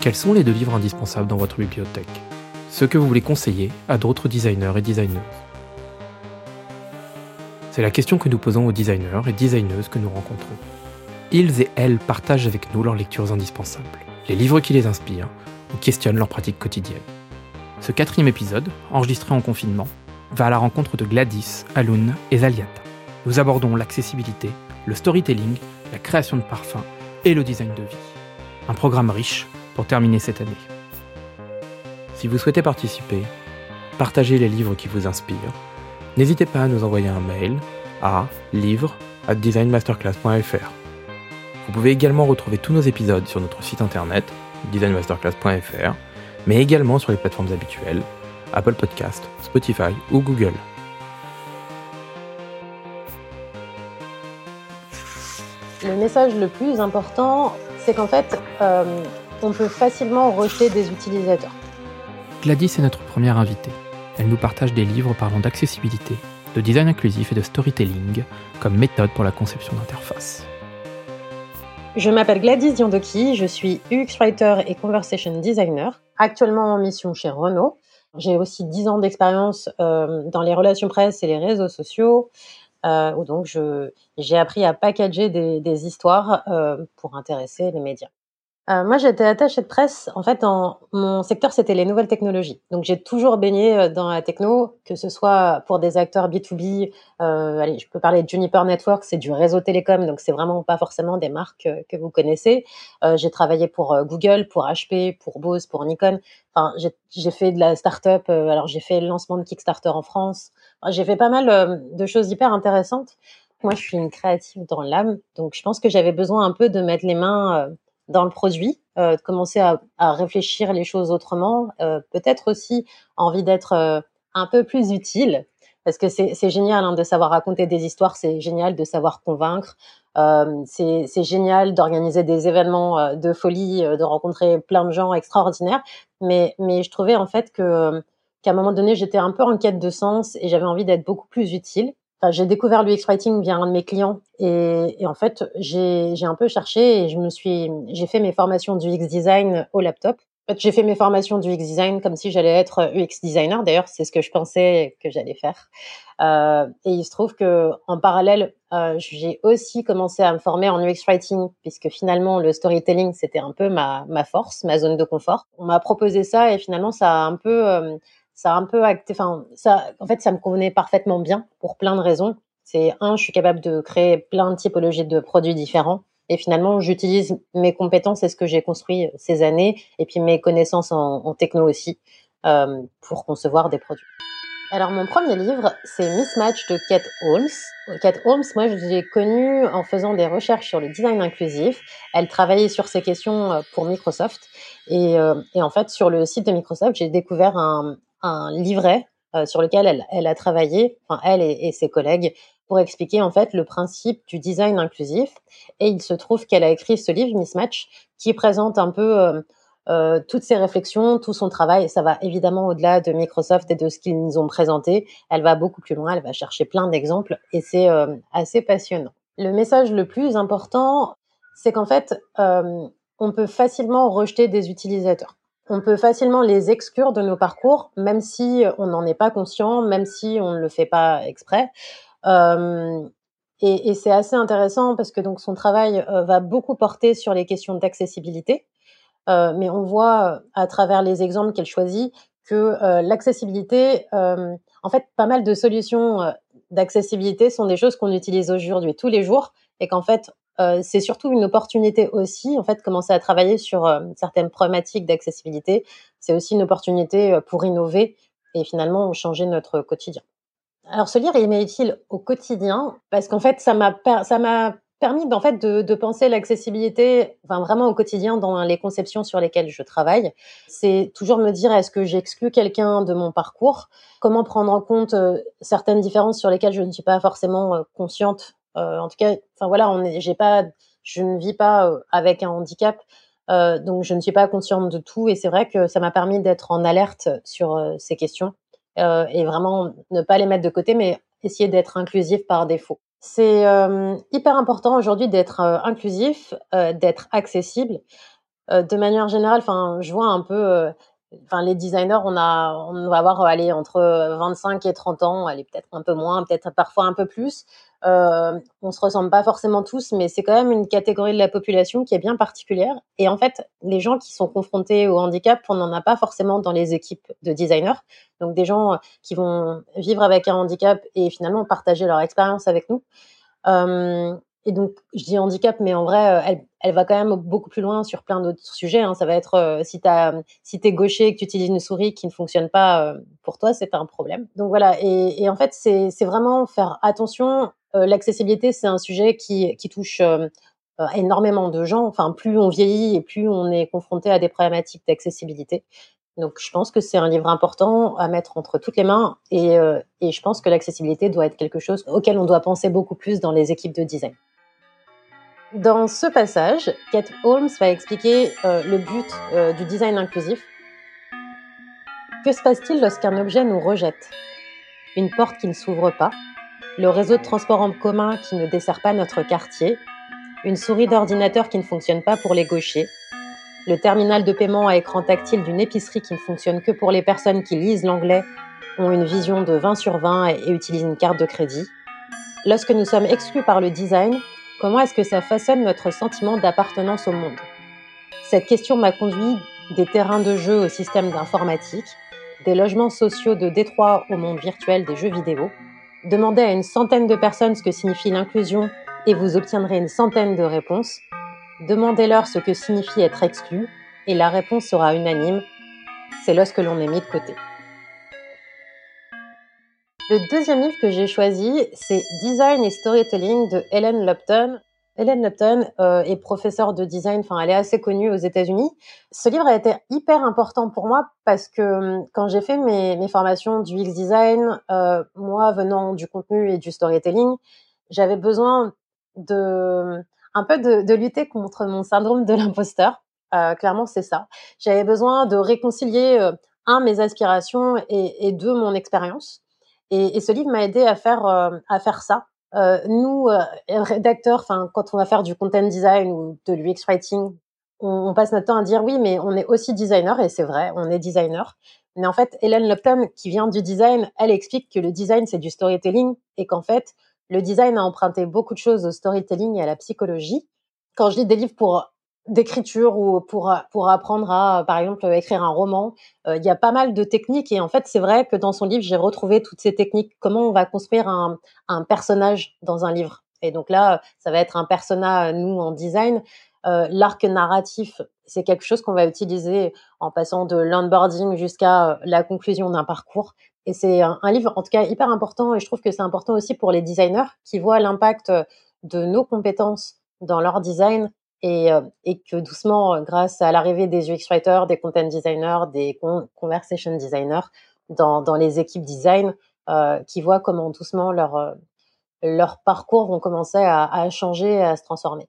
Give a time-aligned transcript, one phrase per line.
[0.00, 2.08] Quels sont les deux livres indispensables dans votre bibliothèque?
[2.70, 5.18] Ceux que vous voulez conseiller à d'autres designers et designeuses?
[7.70, 10.56] C'est la question que nous posons aux designers et designeuses que nous rencontrons.
[11.32, 13.84] Ils et elles partagent avec nous leurs lectures indispensables,
[14.26, 15.28] les livres qui les inspirent
[15.74, 17.02] ou questionnent leur pratique quotidienne.
[17.82, 19.86] Ce quatrième épisode, enregistré en confinement,
[20.34, 22.82] va à la rencontre de Gladys, Alun et Zaliata.
[23.26, 24.48] Nous abordons l'accessibilité,
[24.86, 25.58] le storytelling,
[25.92, 26.86] la création de parfums
[27.26, 27.96] et le design de vie.
[28.66, 29.46] Un programme riche
[29.80, 30.50] pour terminer cette année.
[32.14, 33.22] Si vous souhaitez participer,
[33.96, 35.54] partager les livres qui vous inspirent,
[36.18, 37.56] n'hésitez pas à nous envoyer un mail
[38.02, 40.70] à livre@designmasterclass.fr.
[41.66, 44.30] Vous pouvez également retrouver tous nos épisodes sur notre site internet
[44.70, 45.94] designmasterclass.fr,
[46.46, 48.02] mais également sur les plateformes habituelles
[48.52, 50.52] Apple Podcast, Spotify ou Google.
[55.82, 59.02] Le message le plus important, c'est qu'en fait, euh,
[59.42, 61.54] on peut facilement rejeter des utilisateurs.
[62.42, 63.72] Gladys est notre première invitée.
[64.18, 66.14] Elle nous partage des livres parlant d'accessibilité,
[66.54, 68.24] de design inclusif et de storytelling
[68.60, 70.46] comme méthode pour la conception d'interface.
[71.96, 77.30] Je m'appelle Gladys Diandoki, je suis UX Writer et Conversation Designer, actuellement en mission chez
[77.30, 77.78] Renault.
[78.16, 82.30] J'ai aussi 10 ans d'expérience euh, dans les relations presse et les réseaux sociaux,
[82.86, 83.46] euh, où donc
[84.18, 88.08] j'ai appris à packager des, des histoires euh, pour intéresser les médias.
[88.68, 90.10] Euh, moi, j'étais attachée de presse.
[90.14, 92.60] En fait, dans mon secteur, c'était les nouvelles technologies.
[92.70, 96.92] Donc, j'ai toujours baigné euh, dans la techno, que ce soit pour des acteurs B2B.
[97.20, 100.62] Euh, allez, je peux parler de Juniper Network, c'est du réseau télécom, donc c'est vraiment
[100.62, 102.64] pas forcément des marques euh, que vous connaissez.
[103.02, 106.20] Euh, j'ai travaillé pour Google, pour HP, pour Bose, pour Nikon.
[106.54, 106.72] Enfin,
[107.10, 108.28] j'ai fait de la start-up.
[108.28, 110.52] alors, j'ai fait le lancement de Kickstarter en France.
[110.80, 113.16] Enfin, j'ai fait pas mal de choses hyper intéressantes.
[113.62, 116.68] Moi, je suis une créative dans l'âme, donc je pense que j'avais besoin un peu
[116.68, 117.68] de mettre les mains
[118.10, 122.84] dans le produit, euh, de commencer à, à, réfléchir les choses autrement, euh, peut-être aussi
[123.16, 124.00] envie d'être euh,
[124.34, 125.46] un peu plus utile,
[125.84, 129.76] parce que c'est génial hein, de savoir raconter des histoires, c'est génial de savoir convaincre,
[130.18, 135.82] euh, c'est génial d'organiser des événements euh, de folie, de rencontrer plein de gens extraordinaires,
[136.20, 138.02] mais, mais je trouvais en fait que
[138.42, 141.04] qu'à un moment donné, j'étais un peu en quête de sens et j'avais envie d'être
[141.04, 141.92] beaucoup plus utile
[142.30, 146.34] j'ai découvert l'UX Writing via un de mes clients et, et en fait, j'ai un
[146.34, 150.16] peu cherché et je me suis, j'ai fait mes formations du UX Design au laptop.
[150.48, 153.62] En fait, j'ai fait mes formations du UX Design comme si j'allais être UX designer.
[153.62, 155.70] D'ailleurs, c'est ce que je pensais que j'allais faire.
[156.20, 160.68] Euh, et il se trouve que en parallèle, euh, j'ai aussi commencé à me former
[160.68, 164.96] en UX Writing puisque finalement le storytelling c'était un peu ma, ma force, ma zone
[164.96, 165.46] de confort.
[165.56, 167.96] On m'a proposé ça et finalement ça a un peu euh,
[168.40, 171.76] ça a un peu acté, enfin, ça, en fait, ça me convenait parfaitement bien pour
[171.76, 172.36] plein de raisons.
[172.64, 176.04] C'est un, je suis capable de créer plein de typologies de produits différents.
[176.30, 180.40] Et finalement, j'utilise mes compétences et ce que j'ai construit ces années, et puis mes
[180.40, 181.98] connaissances en, techno aussi,
[182.46, 184.06] euh, pour concevoir des produits.
[184.72, 187.98] Alors mon premier livre, c'est Mismatch de Kate Holmes.
[188.00, 191.82] Kate Holmes, moi je l'ai connue en faisant des recherches sur le design inclusif.
[192.14, 194.40] Elle travaillait sur ces questions euh, pour Microsoft.
[194.86, 199.06] Et, euh, et en fait, sur le site de Microsoft, j'ai découvert un, un livret
[199.34, 202.34] euh, sur lequel elle, elle, a travaillé, enfin elle et, ses collègues,
[202.66, 205.34] pour expliquer en fait le principe du design inclusif.
[205.80, 207.88] Et il se trouve qu'elle a écrit ce livre Mismatch
[208.18, 209.42] qui présente un peu euh,
[209.88, 211.88] euh, toutes ses réflexions, tout son travail.
[211.88, 215.08] Ça va évidemment au-delà de Microsoft et de ce qu'ils nous ont présenté.
[215.30, 219.12] Elle va beaucoup plus loin, elle va chercher plein d'exemples et c'est euh, assez passionnant.
[219.38, 221.16] Le message le plus important,
[221.56, 222.86] c'est qu'en fait, euh,
[223.18, 225.36] on peut facilement rejeter des utilisateurs
[225.70, 229.82] on peut facilement les exclure de nos parcours, même si on n'en est pas conscient,
[229.82, 231.70] même si on ne le fait pas exprès.
[232.26, 233.08] Euh,
[233.62, 237.46] et, c'est assez intéressant parce que donc son travail euh, va beaucoup porter sur les
[237.46, 238.66] questions d'accessibilité,
[239.28, 242.12] euh, mais on voit à travers les exemples qu'elle choisit
[242.44, 246.18] que l'accessibilité, en fait, pas mal de solutions
[246.72, 251.00] d'accessibilité sont des choses qu'on utilise aujourd'hui tous les jours et qu'en fait euh, c'est
[251.00, 255.86] surtout une opportunité aussi, en fait, commencer à travailler sur euh, certaines problématiques d'accessibilité.
[256.20, 258.16] C'est aussi une opportunité euh, pour innover
[258.54, 260.22] et finalement changer notre quotidien.
[260.86, 263.92] Alors, ce livre, il m'est utile au quotidien parce qu'en fait, ça m'a
[264.98, 269.82] permis en fait de, penser l'accessibilité, vraiment au quotidien dans les conceptions sur lesquelles je
[269.82, 270.32] travaille.
[270.66, 273.88] C'est toujours me dire est-ce que j'exclus quelqu'un de mon parcours,
[274.18, 275.14] comment prendre en compte
[275.60, 279.92] certaines différences sur lesquelles je ne suis pas forcément consciente en tout cas, enfin voilà,
[280.18, 280.64] j'ai pas,
[281.02, 282.98] je ne vis pas euh, avec un handicap,
[283.50, 285.28] euh, donc je ne suis pas consciente de tout.
[285.28, 288.54] Et c'est vrai que ça m'a permis d'être en alerte sur ces questions
[288.96, 293.00] et vraiment ne pas les mettre de côté, mais essayer d'être inclusif par défaut.
[293.18, 293.62] C'est
[294.30, 298.00] hyper important aujourd'hui d'être inclusif, d'être accessible.
[298.68, 300.92] de manière générale, enfin, je vois un peu
[301.44, 304.00] enfin les designers, on a, on va avoir aller entre
[304.38, 307.64] 25 et 30 ans, allez peut-être un peu moins, peut-être parfois un peu plus.
[308.04, 311.48] Euh, on se ressemble pas forcément tous, mais c'est quand même une catégorie de la
[311.48, 312.94] population qui est bien particulière.
[313.18, 316.60] Et en fait, les gens qui sont confrontés au handicap, on n'en a pas forcément
[316.60, 318.00] dans les équipes de designers.
[318.40, 322.88] Donc des gens qui vont vivre avec un handicap et finalement partager leur expérience avec
[322.88, 323.02] nous.
[323.66, 324.34] Euh,
[324.66, 327.70] et donc, je dis handicap, mais en vrai, euh, elle, elle va quand même beaucoup
[327.70, 329.00] plus loin sur plein d'autres sujets.
[329.00, 329.14] Hein.
[329.14, 330.08] Ça va être euh, si tu
[330.62, 333.58] si t'es gaucher et que tu utilises une souris qui ne fonctionne pas euh, pour
[333.58, 334.48] toi, c'est un problème.
[334.56, 335.00] Donc voilà.
[335.00, 337.72] Et, et en fait, c'est vraiment faire attention.
[337.94, 340.22] L'accessibilité, c'est un sujet qui, touche
[341.14, 342.06] énormément de gens.
[342.06, 345.82] Enfin, plus on vieillit et plus on est confronté à des problématiques d'accessibilité.
[346.36, 349.76] Donc, je pense que c'est un livre important à mettre entre toutes les mains et,
[350.22, 353.52] je pense que l'accessibilité doit être quelque chose auquel on doit penser beaucoup plus dans
[353.52, 354.34] les équipes de design.
[355.72, 360.64] Dans ce passage, Kate Holmes va expliquer euh, le but euh, du design inclusif.
[362.44, 364.30] Que se passe-t-il lorsqu'un objet nous rejette?
[365.14, 366.32] Une porte qui ne s'ouvre pas,
[366.98, 369.98] le réseau de transport en commun qui ne dessert pas notre quartier,
[370.64, 373.06] une souris d'ordinateur qui ne fonctionne pas pour les gauchers,
[373.86, 377.22] le terminal de paiement à écran tactile d'une épicerie qui ne fonctionne que pour les
[377.22, 378.42] personnes qui lisent l'anglais,
[378.98, 381.86] ont une vision de 20 sur 20 et utilisent une carte de crédit.
[382.66, 384.38] Lorsque nous sommes exclus par le design,
[384.80, 387.58] Comment est-ce que ça façonne notre sentiment d'appartenance au monde?
[388.48, 389.58] Cette question m'a conduit
[389.94, 392.06] des terrains de jeu au système d'informatique,
[392.64, 395.70] des logements sociaux de Détroit au monde virtuel des jeux vidéo.
[396.24, 398.90] Demandez à une centaine de personnes ce que signifie l'inclusion
[399.26, 401.18] et vous obtiendrez une centaine de réponses.
[401.88, 403.88] Demandez-leur ce que signifie être exclu
[404.26, 405.62] et la réponse sera unanime.
[406.44, 407.54] C'est lorsque l'on est mis de côté.
[410.28, 414.78] Le deuxième livre que j'ai choisi, c'est Design et Storytelling de Helen Lupton.
[415.16, 418.90] Helen Lupton euh, est professeure de design, enfin elle est assez connue aux États-Unis.
[419.32, 423.16] Ce livre a été hyper important pour moi parce que hum, quand j'ai fait mes,
[423.16, 427.56] mes, formations du X design, euh, moi venant du contenu et du storytelling,
[428.10, 428.94] j'avais besoin
[429.36, 430.22] de
[430.54, 433.22] un peu de, de, lutter contre mon syndrome de l'imposteur.
[433.54, 434.46] Euh, clairement, c'est ça.
[434.78, 436.52] J'avais besoin de réconcilier euh,
[436.86, 439.62] un mes aspirations et, et deux mon expérience.
[440.10, 442.46] Et, et ce livre m'a aidé à faire euh, à faire ça.
[442.74, 447.56] Euh, nous, euh, rédacteurs, quand on va faire du content design ou de l'UX writing,
[447.98, 450.62] on, on, passe notre temps à dire oui, mais on est aussi designer et c'est
[450.62, 451.76] vrai, on est designer.
[452.16, 455.58] Mais en fait, Hélène Lupton, qui vient du design, elle explique que le design c'est
[455.58, 457.14] du storytelling et qu'en fait,
[457.48, 460.68] le design a emprunté beaucoup de choses au storytelling et à la psychologie.
[461.16, 462.12] Quand je lis des livres pour
[462.46, 466.14] d'écriture ou pour pour apprendre à par exemple écrire un roman.
[466.46, 468.72] Euh, il y a pas mal de techniques et en fait c'est vrai que dans
[468.72, 470.32] son livre j'ai retrouvé toutes ces techniques.
[470.40, 471.58] Comment on va construire un,
[471.88, 473.44] un personnage dans un livre?
[473.62, 476.42] Et donc là ça va être un persona nous en design.
[476.86, 482.42] Euh, l'arc narratif c'est quelque chose qu'on va utiliser en passant de l'onboarding jusqu'à la
[482.42, 483.54] conclusion d'un parcours.
[483.86, 486.22] Et c'est un, un livre en tout cas hyper important et je trouve que c'est
[486.22, 488.50] important aussi pour les designers qui voient l'impact
[489.02, 491.30] de nos compétences dans leur design
[491.62, 495.84] et, euh, et que doucement, euh, grâce à l'arrivée des UX writers, des content designers,
[495.92, 496.18] des
[496.54, 497.66] conversation designers
[498.08, 499.54] dans, dans les équipes design,
[499.88, 501.74] euh, qui voient comment doucement leur euh,
[502.42, 505.46] leur parcours vont commencer à, à changer, à se transformer.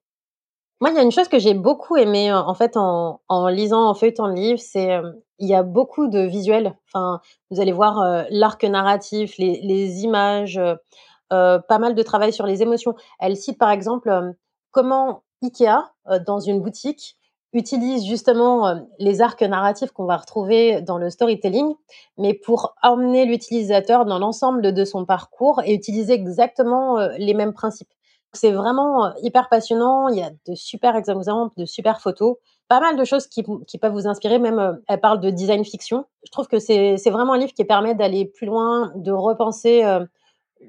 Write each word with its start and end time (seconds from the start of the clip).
Moi, 0.81 0.89
il 0.89 0.95
y 0.97 0.99
a 0.99 1.03
une 1.03 1.11
chose 1.11 1.29
que 1.29 1.39
j'ai 1.39 1.53
beaucoup 1.53 1.95
aimé 1.95 2.33
en 2.33 2.53
fait 2.53 2.75
en, 2.75 3.21
en 3.29 3.47
lisant, 3.47 3.87
en 3.87 3.93
feuilletant 3.93 4.27
le 4.27 4.33
livre, 4.33 4.59
c'est 4.59 4.99
il 5.37 5.47
y 5.47 5.56
a 5.56 5.63
beaucoup 5.63 6.07
de 6.07 6.19
visuels. 6.19 6.75
Enfin, 6.87 7.21
vous 7.49 7.61
allez 7.61 7.71
voir 7.71 8.25
l'arc 8.30 8.63
narratif, 8.63 9.37
les, 9.37 9.61
les 9.61 10.01
images, 10.01 10.59
pas 11.30 11.80
mal 11.80 11.95
de 11.95 12.03
travail 12.03 12.33
sur 12.33 12.45
les 12.45 12.61
émotions. 12.61 12.95
Elle 13.19 13.37
cite 13.37 13.59
par 13.59 13.69
exemple 13.69 14.33
comment 14.71 15.23
Ikea, 15.42 15.92
euh, 16.10 16.19
dans 16.26 16.40
une 16.40 16.62
boutique, 16.62 17.18
utilise 17.54 18.06
justement 18.06 18.68
euh, 18.68 18.76
les 19.00 19.21
arcs 19.21 19.42
narratifs 19.42 19.92
qu'on 19.92 20.06
va 20.06 20.18
retrouver 20.18 20.81
dans 20.81 20.98
le 20.98 21.10
storytelling, 21.10 21.74
mais 22.18 22.33
pour 22.33 22.76
emmener 22.81 23.26
l'utilisateur 23.26 24.06
dans 24.06 24.19
l'ensemble 24.19 24.74
de 24.74 24.86
son 24.86 25.06
parcours 25.06 25.62
et 25.66 25.74
utiliser 25.74 26.14
exactement 26.14 27.00
euh, 27.00 27.10
les 27.18 27.33
mêmes 27.33 27.54
principes. 27.54 27.90
C'est 28.33 28.52
vraiment 28.52 29.14
hyper 29.24 29.50
passionnant. 29.50 30.07
Il 30.07 30.18
y 30.18 30.24
a 30.24 30.30
de 30.48 30.56
super 30.56 30.95
exemples, 30.95 31.54
de 31.57 31.66
super 31.66 32.00
photos, 32.00 32.38
pas 32.69 32.80
mal 32.80 32.95
de 32.95 33.04
choses 33.04 33.28
qui, 33.28 33.44
qui 33.68 33.78
peuvent 33.78 33.92
vous 33.92 34.07
inspirer. 34.07 34.40
Même, 34.40 34.80
elle 34.88 35.02
parle 35.02 35.19
de 35.19 35.30
design 35.30 35.66
fiction. 35.66 36.06
Je 36.26 36.31
trouve 36.31 36.48
que 36.48 36.57
c'est 36.57 37.10
vraiment 37.10 37.33
un 37.33 37.38
livre 37.38 37.52
qui 37.52 37.66
permet 37.66 37.94
d'aller 37.94 38.24
plus 38.26 38.45
loin, 38.45 38.94
de 38.95 39.12
repenser 39.12 39.83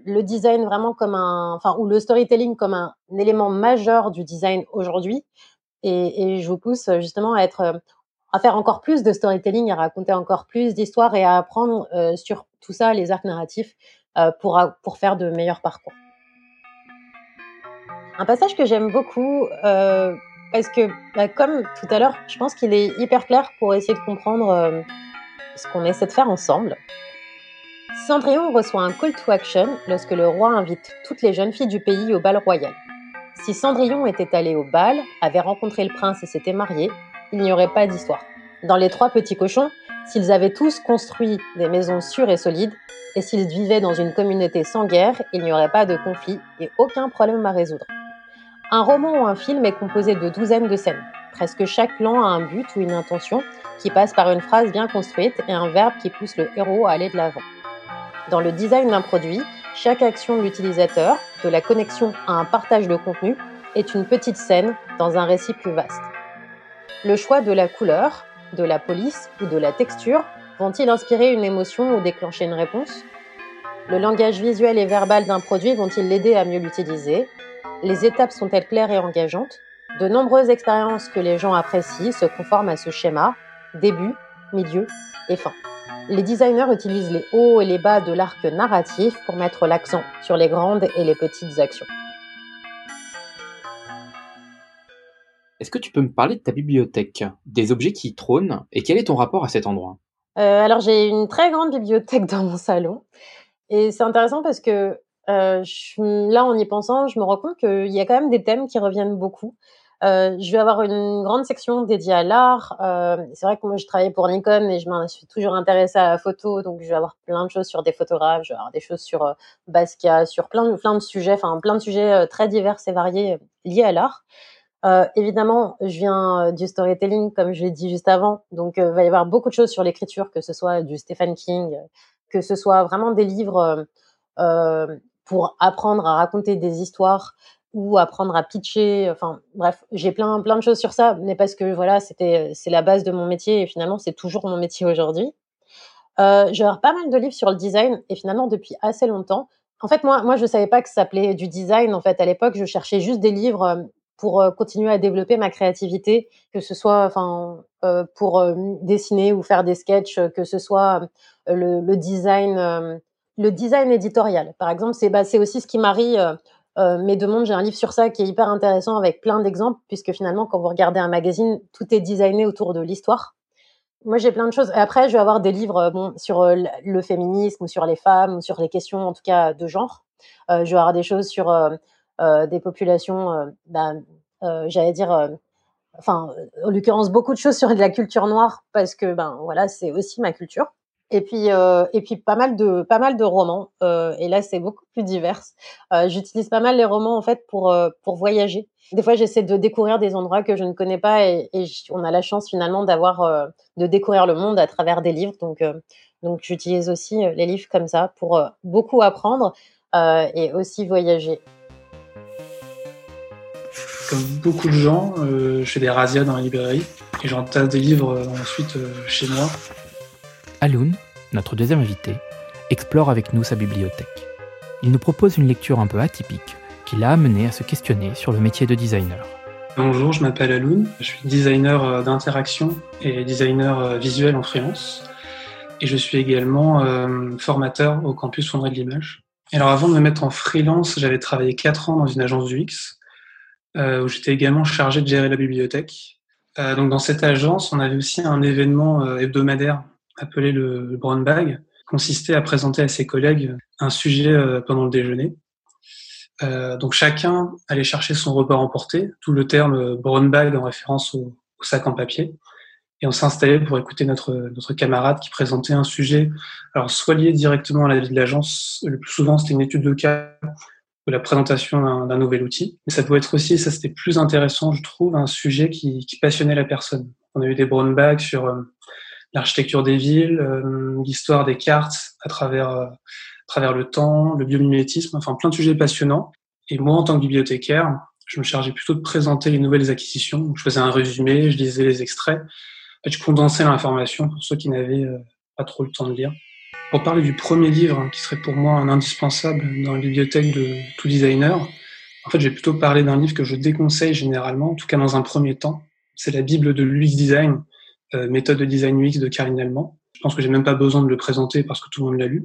le 0.04 0.22
design 0.22 0.64
vraiment 0.64 0.94
comme 0.94 1.14
un, 1.14 1.54
enfin, 1.54 1.76
ou 1.78 1.86
le 1.86 2.00
storytelling 2.00 2.56
comme 2.56 2.74
un, 2.74 2.94
élément 3.18 3.50
majeur 3.50 4.10
du 4.10 4.24
design 4.24 4.64
aujourd'hui. 4.72 5.24
Et, 5.82 6.40
je 6.40 6.48
vous 6.48 6.58
pousse 6.58 6.88
justement 7.00 7.34
à 7.34 7.42
être, 7.42 7.80
à 8.32 8.38
faire 8.38 8.56
encore 8.56 8.80
plus 8.80 9.02
de 9.02 9.12
storytelling, 9.12 9.70
à 9.70 9.74
raconter 9.74 10.12
encore 10.12 10.46
plus 10.46 10.74
d'histoires 10.74 11.14
et 11.14 11.24
à 11.24 11.36
apprendre 11.36 11.88
euh, 11.92 12.14
sur 12.16 12.46
tout 12.60 12.72
ça, 12.72 12.94
les 12.94 13.10
arcs 13.10 13.24
narratifs, 13.24 13.74
euh, 14.16 14.30
pour, 14.40 14.60
pour 14.82 14.98
faire 14.98 15.16
de 15.16 15.30
meilleurs 15.30 15.60
parcours. 15.60 15.92
Un 18.18 18.26
passage 18.26 18.54
que 18.54 18.66
j'aime 18.66 18.92
beaucoup, 18.92 19.46
euh, 19.64 20.14
parce 20.52 20.68
que, 20.68 20.90
bah, 21.16 21.28
comme 21.28 21.62
tout 21.80 21.86
à 21.88 21.98
l'heure, 21.98 22.14
je 22.28 22.38
pense 22.38 22.54
qu'il 22.54 22.74
est 22.74 22.88
hyper 22.98 23.26
clair 23.26 23.50
pour 23.58 23.74
essayer 23.74 23.94
de 23.94 24.04
comprendre 24.04 24.50
euh, 24.50 24.82
ce 25.56 25.66
qu'on 25.72 25.84
essaie 25.84 26.06
de 26.06 26.12
faire 26.12 26.28
ensemble. 26.28 26.76
Cendrillon 27.94 28.52
reçoit 28.52 28.82
un 28.82 28.90
call 28.90 29.12
to 29.12 29.30
action 29.30 29.68
lorsque 29.86 30.12
le 30.12 30.26
roi 30.26 30.48
invite 30.50 30.96
toutes 31.06 31.20
les 31.20 31.34
jeunes 31.34 31.52
filles 31.52 31.68
du 31.68 31.78
pays 31.78 32.14
au 32.14 32.20
bal 32.20 32.38
royal. 32.38 32.72
Si 33.34 33.52
Cendrillon 33.52 34.06
était 34.06 34.34
allé 34.34 34.54
au 34.54 34.64
bal, 34.64 34.98
avait 35.20 35.40
rencontré 35.40 35.84
le 35.84 35.92
prince 35.94 36.22
et 36.22 36.26
s'était 36.26 36.54
marié, 36.54 36.90
il 37.32 37.40
n'y 37.40 37.52
aurait 37.52 37.68
pas 37.68 37.86
d'histoire. 37.86 38.24
Dans 38.62 38.76
les 38.76 38.88
trois 38.88 39.10
petits 39.10 39.36
cochons, 39.36 39.70
s'ils 40.06 40.32
avaient 40.32 40.52
tous 40.52 40.80
construit 40.80 41.38
des 41.56 41.68
maisons 41.68 42.00
sûres 42.00 42.30
et 42.30 42.36
solides, 42.36 42.72
et 43.14 43.20
s'ils 43.20 43.46
vivaient 43.46 43.80
dans 43.80 43.94
une 43.94 44.14
communauté 44.14 44.64
sans 44.64 44.86
guerre, 44.86 45.22
il 45.32 45.44
n'y 45.44 45.52
aurait 45.52 45.70
pas 45.70 45.84
de 45.84 45.96
conflit 45.96 46.40
et 46.60 46.70
aucun 46.78 47.10
problème 47.10 47.44
à 47.44 47.52
résoudre. 47.52 47.86
Un 48.70 48.82
roman 48.82 49.22
ou 49.22 49.26
un 49.26 49.36
film 49.36 49.64
est 49.66 49.72
composé 49.78 50.14
de 50.14 50.30
douzaines 50.30 50.68
de 50.68 50.76
scènes. 50.76 51.04
Presque 51.32 51.66
chaque 51.66 51.96
plan 51.98 52.22
a 52.22 52.28
un 52.28 52.40
but 52.40 52.66
ou 52.74 52.80
une 52.80 52.92
intention 52.92 53.42
qui 53.80 53.90
passe 53.90 54.14
par 54.14 54.30
une 54.30 54.40
phrase 54.40 54.72
bien 54.72 54.88
construite 54.88 55.34
et 55.46 55.52
un 55.52 55.68
verbe 55.68 55.92
qui 56.00 56.08
pousse 56.08 56.36
le 56.36 56.48
héros 56.56 56.86
à 56.86 56.92
aller 56.92 57.10
de 57.10 57.16
l'avant. 57.16 57.42
Dans 58.30 58.40
le 58.40 58.52
design 58.52 58.88
d'un 58.88 59.00
produit, 59.00 59.42
chaque 59.74 60.02
action 60.02 60.36
de 60.36 60.42
l'utilisateur, 60.42 61.16
de 61.42 61.48
la 61.48 61.60
connexion 61.60 62.12
à 62.26 62.32
un 62.32 62.44
partage 62.44 62.86
de 62.86 62.96
contenu, 62.96 63.36
est 63.74 63.94
une 63.94 64.04
petite 64.04 64.36
scène 64.36 64.74
dans 64.98 65.18
un 65.18 65.24
récit 65.24 65.54
plus 65.54 65.72
vaste. 65.72 66.02
Le 67.04 67.16
choix 67.16 67.40
de 67.40 67.52
la 67.52 67.68
couleur, 67.68 68.24
de 68.52 68.62
la 68.62 68.78
police 68.78 69.28
ou 69.40 69.46
de 69.46 69.56
la 69.56 69.72
texture 69.72 70.24
vont-ils 70.58 70.88
inspirer 70.88 71.32
une 71.32 71.42
émotion 71.42 71.96
ou 71.96 72.00
déclencher 72.00 72.44
une 72.44 72.54
réponse? 72.54 73.04
Le 73.88 73.98
langage 73.98 74.40
visuel 74.40 74.78
et 74.78 74.86
verbal 74.86 75.26
d'un 75.26 75.40
produit 75.40 75.74
vont-ils 75.74 76.08
l'aider 76.08 76.36
à 76.36 76.44
mieux 76.44 76.60
l'utiliser? 76.60 77.28
Les 77.82 78.06
étapes 78.06 78.30
sont-elles 78.30 78.68
claires 78.68 78.92
et 78.92 78.98
engageantes? 78.98 79.58
De 79.98 80.06
nombreuses 80.06 80.48
expériences 80.48 81.08
que 81.08 81.18
les 81.18 81.38
gens 81.38 81.54
apprécient 81.54 82.12
se 82.12 82.26
conforment 82.26 82.68
à 82.68 82.76
ce 82.76 82.90
schéma 82.90 83.34
début, 83.74 84.14
milieu 84.52 84.86
et 85.28 85.36
fin. 85.36 85.52
Les 86.08 86.22
designers 86.22 86.66
utilisent 86.72 87.12
les 87.12 87.24
hauts 87.32 87.60
et 87.60 87.64
les 87.64 87.78
bas 87.78 88.00
de 88.00 88.12
l'arc 88.12 88.44
narratif 88.44 89.16
pour 89.24 89.36
mettre 89.36 89.66
l'accent 89.66 90.02
sur 90.22 90.36
les 90.36 90.48
grandes 90.48 90.88
et 90.96 91.04
les 91.04 91.14
petites 91.14 91.58
actions. 91.60 91.86
Est-ce 95.60 95.70
que 95.70 95.78
tu 95.78 95.92
peux 95.92 96.00
me 96.00 96.10
parler 96.10 96.36
de 96.36 96.40
ta 96.40 96.50
bibliothèque, 96.50 97.24
des 97.46 97.70
objets 97.70 97.92
qui 97.92 98.08
y 98.08 98.14
trônent, 98.16 98.64
et 98.72 98.82
quel 98.82 98.98
est 98.98 99.04
ton 99.04 99.14
rapport 99.14 99.44
à 99.44 99.48
cet 99.48 99.66
endroit? 99.66 99.98
Euh, 100.38 100.60
Alors 100.60 100.80
j'ai 100.80 101.06
une 101.06 101.28
très 101.28 101.52
grande 101.52 101.70
bibliothèque 101.70 102.26
dans 102.26 102.42
mon 102.42 102.56
salon, 102.56 103.04
et 103.68 103.92
c'est 103.92 104.02
intéressant 104.02 104.42
parce 104.42 104.58
que 104.58 104.98
euh, 105.30 105.62
là 105.98 106.44
en 106.44 106.58
y 106.58 106.64
pensant, 106.66 107.06
je 107.06 107.20
me 107.20 107.24
rends 107.24 107.36
compte 107.36 107.56
qu'il 107.58 107.92
y 107.92 108.00
a 108.00 108.06
quand 108.06 108.20
même 108.20 108.30
des 108.30 108.42
thèmes 108.42 108.66
qui 108.66 108.80
reviennent 108.80 109.16
beaucoup. 109.16 109.54
Euh, 110.02 110.36
je 110.40 110.50
vais 110.50 110.58
avoir 110.58 110.82
une 110.82 111.22
grande 111.22 111.44
section 111.44 111.82
dédiée 111.82 112.12
à 112.12 112.24
l'art. 112.24 112.76
Euh, 112.80 113.24
c'est 113.34 113.46
vrai 113.46 113.56
que 113.56 113.66
moi, 113.66 113.76
je 113.76 113.86
travaillais 113.86 114.10
pour 114.10 114.26
Nikon 114.26 114.68
et 114.68 114.80
je 114.80 114.88
me 114.90 115.06
suis 115.06 115.26
toujours 115.26 115.54
intéressée 115.54 115.98
à 115.98 116.10
la 116.10 116.18
photo, 116.18 116.60
donc 116.62 116.80
je 116.80 116.88
vais 116.88 116.94
avoir 116.94 117.16
plein 117.24 117.44
de 117.44 117.50
choses 117.50 117.68
sur 117.68 117.84
des 117.84 117.92
photographes, 117.92 118.42
je 118.42 118.52
vais 118.52 118.56
avoir 118.56 118.72
des 118.72 118.80
choses 118.80 119.00
sur 119.00 119.22
euh, 119.22 119.32
Basquiat, 119.68 120.26
sur 120.26 120.48
plein 120.48 120.68
de, 120.68 120.76
plein 120.76 120.94
de 120.94 121.00
sujets, 121.00 121.34
enfin 121.34 121.56
plein 121.60 121.74
de 121.74 121.78
sujets 121.78 122.12
euh, 122.12 122.26
très 122.26 122.48
divers 122.48 122.78
et 122.84 122.92
variés 122.92 123.38
liés 123.64 123.84
à 123.84 123.92
l'art. 123.92 124.24
évidemment, 125.14 125.76
je 125.80 125.98
viens 125.98 126.52
du 126.52 126.66
storytelling, 126.66 127.32
comme 127.32 127.52
je 127.52 127.62
l'ai 127.62 127.70
dit 127.70 127.88
juste 127.88 128.08
avant, 128.08 128.42
donc 128.50 128.74
il 128.78 128.84
va 128.84 129.04
y 129.04 129.06
avoir 129.06 129.26
beaucoup 129.26 129.50
de 129.50 129.54
choses 129.54 129.70
sur 129.70 129.84
l'écriture, 129.84 130.32
que 130.32 130.40
ce 130.40 130.52
soit 130.52 130.82
du 130.82 130.98
Stephen 130.98 131.36
King, 131.36 131.76
que 132.28 132.40
ce 132.40 132.56
soit 132.56 132.82
vraiment 132.82 133.12
des 133.12 133.24
livres 133.24 133.86
pour 135.24 135.56
apprendre 135.60 136.04
à 136.04 136.16
raconter 136.16 136.56
des 136.56 136.80
histoires 136.80 137.34
ou 137.74 137.98
apprendre 137.98 138.34
à 138.36 138.42
pitcher. 138.42 139.08
Enfin, 139.10 139.40
bref, 139.54 139.84
j'ai 139.92 140.12
plein, 140.12 140.40
plein 140.40 140.56
de 140.56 140.62
choses 140.62 140.78
sur 140.78 140.92
ça, 140.92 141.16
mais 141.20 141.34
parce 141.34 141.54
que 141.54 141.72
voilà, 141.74 142.00
c'était, 142.00 142.52
c'est 142.54 142.70
la 142.70 142.82
base 142.82 143.04
de 143.04 143.12
mon 143.12 143.26
métier 143.26 143.62
et 143.62 143.66
finalement, 143.66 143.98
c'est 143.98 144.12
toujours 144.12 144.46
mon 144.46 144.56
métier 144.56 144.86
aujourd'hui. 144.86 145.32
Euh, 146.20 146.48
j'ai 146.52 146.68
pas 146.82 146.92
mal 146.92 147.10
de 147.10 147.16
livres 147.16 147.32
sur 147.32 147.50
le 147.50 147.56
design 147.56 148.02
et 148.08 148.14
finalement, 148.16 148.46
depuis 148.46 148.74
assez 148.82 149.06
longtemps. 149.06 149.48
En 149.80 149.88
fait, 149.88 150.04
moi, 150.04 150.22
moi, 150.22 150.36
je 150.36 150.46
savais 150.46 150.66
pas 150.66 150.82
que 150.82 150.88
ça 150.88 150.96
s'appelait 150.96 151.34
du 151.34 151.48
design. 151.48 151.94
En 151.94 152.00
fait, 152.00 152.20
à 152.20 152.26
l'époque, 152.26 152.54
je 152.56 152.64
cherchais 152.64 153.00
juste 153.00 153.20
des 153.20 153.32
livres 153.32 153.62
euh, 153.62 153.82
pour 154.22 154.40
euh, 154.40 154.52
continuer 154.52 154.88
à 154.88 154.98
développer 154.98 155.36
ma 155.36 155.50
créativité, 155.50 156.28
que 156.54 156.60
ce 156.60 156.74
soit, 156.74 157.06
enfin, 157.06 157.64
euh, 157.84 158.04
pour 158.14 158.38
euh, 158.38 158.54
dessiner 158.82 159.32
ou 159.32 159.42
faire 159.42 159.64
des 159.64 159.74
sketchs, 159.74 160.20
que 160.36 160.44
ce 160.44 160.60
soit 160.60 161.08
le, 161.48 161.80
le, 161.80 161.96
design, 161.96 163.00
le 163.36 163.50
design 163.50 163.90
éditorial. 163.90 164.54
Par 164.60 164.70
exemple, 164.70 164.94
c'est, 164.94 165.10
bah, 165.10 165.24
c'est 165.24 165.40
aussi 165.40 165.60
ce 165.60 165.66
qui 165.66 165.76
marie 165.76 166.16
euh, 166.78 166.98
mais 167.02 167.16
de 167.16 167.26
monde, 167.26 167.44
j'ai 167.44 167.52
un 167.52 167.62
livre 167.62 167.76
sur 167.76 167.92
ça 167.92 168.10
qui 168.10 168.22
est 168.22 168.26
hyper 168.26 168.48
intéressant 168.48 168.96
avec 168.96 169.20
plein 169.20 169.40
d'exemples, 169.40 169.80
puisque 169.88 170.12
finalement, 170.12 170.46
quand 170.46 170.58
vous 170.58 170.68
regardez 170.68 171.00
un 171.00 171.08
magazine, 171.08 171.60
tout 171.72 171.92
est 171.94 172.00
designé 172.00 172.46
autour 172.46 172.72
de 172.72 172.80
l'histoire. 172.80 173.34
Moi, 174.04 174.18
j'ai 174.18 174.32
plein 174.32 174.48
de 174.48 174.52
choses. 174.52 174.72
Après, 174.74 175.08
je 175.08 175.12
vais 175.12 175.18
avoir 175.20 175.40
des 175.40 175.52
livres 175.52 175.90
bon, 175.90 176.14
sur 176.16 176.42
euh, 176.42 176.56
le 176.84 177.02
féminisme 177.02 177.66
sur 177.68 177.86
les 177.86 177.96
femmes 177.96 178.40
sur 178.40 178.60
les 178.60 178.68
questions, 178.68 178.98
en 178.98 179.12
tout 179.12 179.22
cas, 179.24 179.52
de 179.54 179.66
genre. 179.66 180.04
Euh, 180.50 180.64
je 180.64 180.72
vais 180.74 180.78
avoir 180.78 180.92
des 180.92 181.02
choses 181.02 181.28
sur 181.28 181.50
euh, 181.50 181.70
euh 182.20 182.46
des 182.46 182.60
populations, 182.60 183.52
ben, 183.66 184.04
j'allais 184.68 184.92
dire, 184.92 185.30
enfin, 185.98 186.34
en 186.64 186.70
l'occurrence, 186.70 187.10
beaucoup 187.10 187.32
de 187.32 187.38
choses 187.38 187.56
sur 187.56 187.68
la 187.70 187.90
culture 187.90 188.26
noire, 188.26 188.64
parce 188.72 188.94
que, 188.94 189.14
ben, 189.14 189.38
voilà, 189.42 189.68
c'est 189.68 189.92
aussi 189.92 190.20
ma 190.20 190.32
culture 190.32 190.72
et 191.12 191.20
puis 191.20 191.50
euh, 191.50 191.84
et 191.92 192.00
puis 192.00 192.16
pas 192.16 192.36
mal 192.36 192.56
de 192.56 192.82
pas 192.82 192.98
mal 192.98 193.16
de 193.16 193.24
romans 193.24 193.68
euh, 193.82 194.14
et 194.18 194.28
là 194.28 194.42
c'est 194.42 194.58
beaucoup 194.58 194.84
plus 194.92 195.04
divers. 195.04 195.42
Euh, 195.92 196.08
j'utilise 196.08 196.48
pas 196.48 196.60
mal 196.60 196.76
les 196.76 196.86
romans 196.86 197.16
en 197.16 197.22
fait 197.22 197.46
pour 197.46 197.72
pour 198.02 198.16
voyager. 198.16 198.66
Des 198.92 199.02
fois 199.02 199.14
j'essaie 199.14 199.42
de 199.42 199.56
découvrir 199.56 199.98
des 199.98 200.16
endroits 200.16 200.42
que 200.42 200.56
je 200.56 200.64
ne 200.64 200.72
connais 200.72 200.98
pas 200.98 201.26
et, 201.26 201.50
on 201.90 202.02
a 202.02 202.10
la 202.10 202.22
chance 202.22 202.48
finalement 202.48 202.84
d'avoir 202.84 203.48
de 203.76 203.86
découvrir 203.86 204.26
le 204.26 204.34
monde 204.34 204.58
à 204.58 204.66
travers 204.66 205.02
des 205.02 205.12
livres. 205.12 205.34
Donc 205.40 205.62
donc 206.22 206.40
j'utilise 206.42 206.88
aussi 206.88 207.16
les 207.16 207.46
livres 207.46 207.68
comme 207.70 207.88
ça 207.88 208.12
pour 208.16 208.42
beaucoup 208.64 209.02
apprendre 209.02 209.52
et 209.94 210.52
aussi 210.54 210.86
voyager. 210.86 211.40
Comme 214.08 214.24
beaucoup 214.42 214.68
de 214.68 214.72
gens 214.72 215.14
je 215.16 215.64
fais 215.64 215.80
des 215.80 215.90
razzias 215.90 216.24
dans 216.24 216.36
la 216.36 216.42
librairie 216.42 216.84
et 217.22 217.28
j'entasse 217.28 217.68
des 217.68 217.80
livres 217.80 218.18
ensuite 218.40 218.76
chez 219.06 219.26
moi 219.28 219.48
Alun, 220.62 220.92
notre 221.32 221.56
deuxième 221.56 221.80
invité, 221.80 222.14
explore 222.70 223.10
avec 223.10 223.32
nous 223.32 223.42
sa 223.42 223.56
bibliothèque. 223.56 224.28
Il 224.84 224.92
nous 224.92 225.00
propose 225.00 225.36
une 225.36 225.48
lecture 225.48 225.80
un 225.80 225.88
peu 225.88 225.98
atypique 225.98 226.54
qui 226.84 226.94
l'a 226.94 227.10
amené 227.10 227.48
à 227.48 227.50
se 227.50 227.64
questionner 227.64 228.14
sur 228.14 228.30
le 228.30 228.38
métier 228.38 228.64
de 228.64 228.76
designer. 228.76 229.26
Bonjour, 229.76 230.12
je 230.12 230.22
m'appelle 230.22 230.52
Alun, 230.52 230.84
je 231.00 231.04
suis 231.04 231.18
designer 231.24 231.82
euh, 231.82 232.02
d'interaction 232.04 232.78
et 233.00 233.24
designer 233.24 233.80
euh, 233.80 233.98
visuel 233.98 234.36
en 234.36 234.44
freelance. 234.44 235.02
Et 235.80 235.88
je 235.88 235.96
suis 235.96 236.18
également 236.18 236.84
euh, 236.84 237.36
formateur 237.38 238.04
au 238.04 238.14
campus 238.14 238.48
Fonderie 238.48 238.70
de 238.70 238.76
l'Image. 238.76 239.24
Alors 239.52 239.70
avant 239.70 239.88
de 239.88 239.94
me 239.94 240.00
mettre 240.00 240.22
en 240.22 240.30
freelance, 240.30 240.96
j'avais 240.96 241.18
travaillé 241.18 241.56
4 241.56 241.90
ans 241.90 241.96
dans 241.96 242.06
une 242.06 242.20
agence 242.20 242.46
du 242.46 242.60
X, 242.60 243.00
où 243.74 244.06
j'étais 244.06 244.32
également 244.32 244.62
chargé 244.62 245.02
de 245.02 245.08
gérer 245.08 245.28
la 245.28 245.34
bibliothèque. 245.36 246.20
Donc 246.56 246.88
dans 246.88 247.00
cette 247.00 247.24
agence, 247.24 247.72
on 247.72 247.80
avait 247.80 247.96
aussi 247.96 248.20
un 248.20 248.42
événement 248.42 249.16
hebdomadaire 249.18 249.82
appelé 250.18 250.52
le 250.52 250.96
brown 250.96 251.24
bag, 251.24 251.60
consistait 251.92 252.34
à 252.34 252.40
présenter 252.40 252.80
à 252.80 252.88
ses 252.88 253.06
collègues 253.06 253.54
un 253.78 253.90
sujet 253.90 254.32
euh, 254.32 254.62
pendant 254.62 254.84
le 254.84 254.90
déjeuner. 254.90 255.36
Euh, 256.42 256.78
donc 256.78 256.94
chacun 256.94 257.52
allait 257.68 257.84
chercher 257.84 258.14
son 258.14 258.32
repas 258.32 258.56
emporté, 258.56 259.10
tout 259.20 259.32
le 259.32 259.46
terme 259.46 259.74
euh, 259.74 259.96
brown 259.96 260.30
bag 260.30 260.56
en 260.56 260.62
référence 260.62 261.14
au, 261.14 261.36
sac 261.60 261.86
en 261.86 261.92
papier, 261.92 262.34
et 263.02 263.06
on 263.06 263.12
s'installait 263.12 263.60
pour 263.60 263.78
écouter 263.78 264.04
notre, 264.04 264.32
notre 264.32 264.72
camarade 264.72 265.20
qui 265.20 265.30
présentait 265.30 265.74
un 265.74 265.84
sujet, 265.84 266.30
alors 266.74 266.90
soit 266.90 267.14
lié 267.14 267.32
directement 267.32 267.84
à 267.84 267.88
la 267.88 268.00
vie 268.00 268.08
de 268.08 268.14
l'agence, 268.16 268.82
le 268.84 268.98
plus 268.98 269.12
souvent 269.12 269.38
c'était 269.38 269.52
une 269.52 269.60
étude 269.60 269.82
de 269.82 269.94
cas 269.94 270.32
ou 271.06 271.10
la 271.10 271.20
présentation 271.20 272.06
d'un 272.06 272.18
nouvel 272.18 272.42
outil, 272.42 272.80
mais 272.86 272.92
ça 272.92 273.04
pouvait 273.04 273.18
être 273.18 273.34
aussi, 273.34 273.58
ça 273.58 273.70
c'était 273.70 273.90
plus 273.90 274.18
intéressant 274.18 274.72
je 274.72 274.82
trouve, 274.82 275.14
un 275.14 275.28
sujet 275.28 275.70
qui, 275.70 276.04
qui 276.06 276.18
passionnait 276.18 276.56
la 276.56 276.64
personne. 276.64 277.12
On 277.34 277.42
a 277.42 277.46
eu 277.46 277.54
des 277.54 277.66
brown 277.66 277.94
bags 277.94 278.20
sur 278.20 278.52
l'architecture 279.34 279.82
des 279.82 279.96
villes, 279.96 280.40
euh, 280.40 281.02
l'histoire 281.04 281.44
des 281.44 281.56
cartes 281.56 281.94
à 282.22 282.28
travers, 282.28 282.70
euh, 282.70 282.86
à 282.86 283.46
travers 283.48 283.72
le 283.72 283.84
temps, 283.84 284.34
le 284.34 284.44
biomimétisme, 284.44 285.16
enfin 285.16 285.34
plein 285.34 285.50
de 285.50 285.54
sujets 285.54 285.74
passionnants. 285.74 286.32
Et 286.68 286.78
moi, 286.78 286.96
en 286.96 287.02
tant 287.02 287.16
que 287.16 287.20
bibliothécaire, 287.20 287.98
je 288.26 288.38
me 288.38 288.44
chargeais 288.44 288.72
plutôt 288.72 288.94
de 288.94 289.00
présenter 289.00 289.50
les 289.50 289.58
nouvelles 289.58 289.90
acquisitions. 289.90 290.52
Je 290.56 290.62
faisais 290.62 290.80
un 290.80 290.90
résumé, 290.90 291.50
je 291.50 291.58
lisais 291.58 291.84
les 291.84 292.02
extraits. 292.02 292.40
En 293.04 293.10
je 293.10 293.18
condensais 293.18 293.64
l'information 293.64 294.28
pour 294.28 294.42
ceux 294.44 294.56
qui 294.56 294.68
n'avaient 294.68 295.04
euh, 295.04 295.18
pas 295.56 295.64
trop 295.64 295.82
le 295.82 295.90
temps 295.90 296.06
de 296.06 296.14
lire. 296.14 296.32
Pour 296.90 297.02
parler 297.02 297.22
du 297.22 297.34
premier 297.34 297.70
livre, 297.70 297.98
hein, 297.98 298.10
qui 298.12 298.20
serait 298.20 298.36
pour 298.36 298.54
moi 298.54 298.74
un 298.74 298.88
indispensable 298.88 299.82
dans 299.82 299.94
la 299.94 300.00
bibliothèque 300.00 300.52
de 300.54 300.76
tout 300.98 301.08
designer, 301.08 301.58
en 302.24 302.30
fait, 302.30 302.38
j'ai 302.38 302.50
plutôt 302.50 302.74
parlé 302.74 303.02
d'un 303.02 303.16
livre 303.16 303.34
que 303.34 303.44
je 303.44 303.56
déconseille 303.56 304.14
généralement, 304.14 304.72
en 304.72 304.74
tout 304.74 304.86
cas 304.86 304.96
dans 304.96 305.16
un 305.16 305.22
premier 305.22 305.56
temps. 305.56 305.82
C'est 306.14 306.30
la 306.30 306.42
Bible 306.42 306.74
de 306.74 306.82
l'UX 306.84 307.16
Design 307.16 307.62
méthode 308.14 308.58
de 308.58 308.64
design 308.64 309.02
UX 309.02 309.18
de 309.18 309.28
Karine 309.28 309.60
Allemand. 309.60 309.98
Je 310.14 310.20
pense 310.20 310.34
que 310.34 310.42
j'ai 310.42 310.48
même 310.48 310.64
pas 310.64 310.74
besoin 310.74 311.02
de 311.02 311.08
le 311.08 311.16
présenter 311.16 311.64
parce 311.64 311.80
que 311.80 311.88
tout 311.90 312.04
le 312.04 312.10
monde 312.10 312.20
l'a 312.20 312.26
lu. 312.26 312.40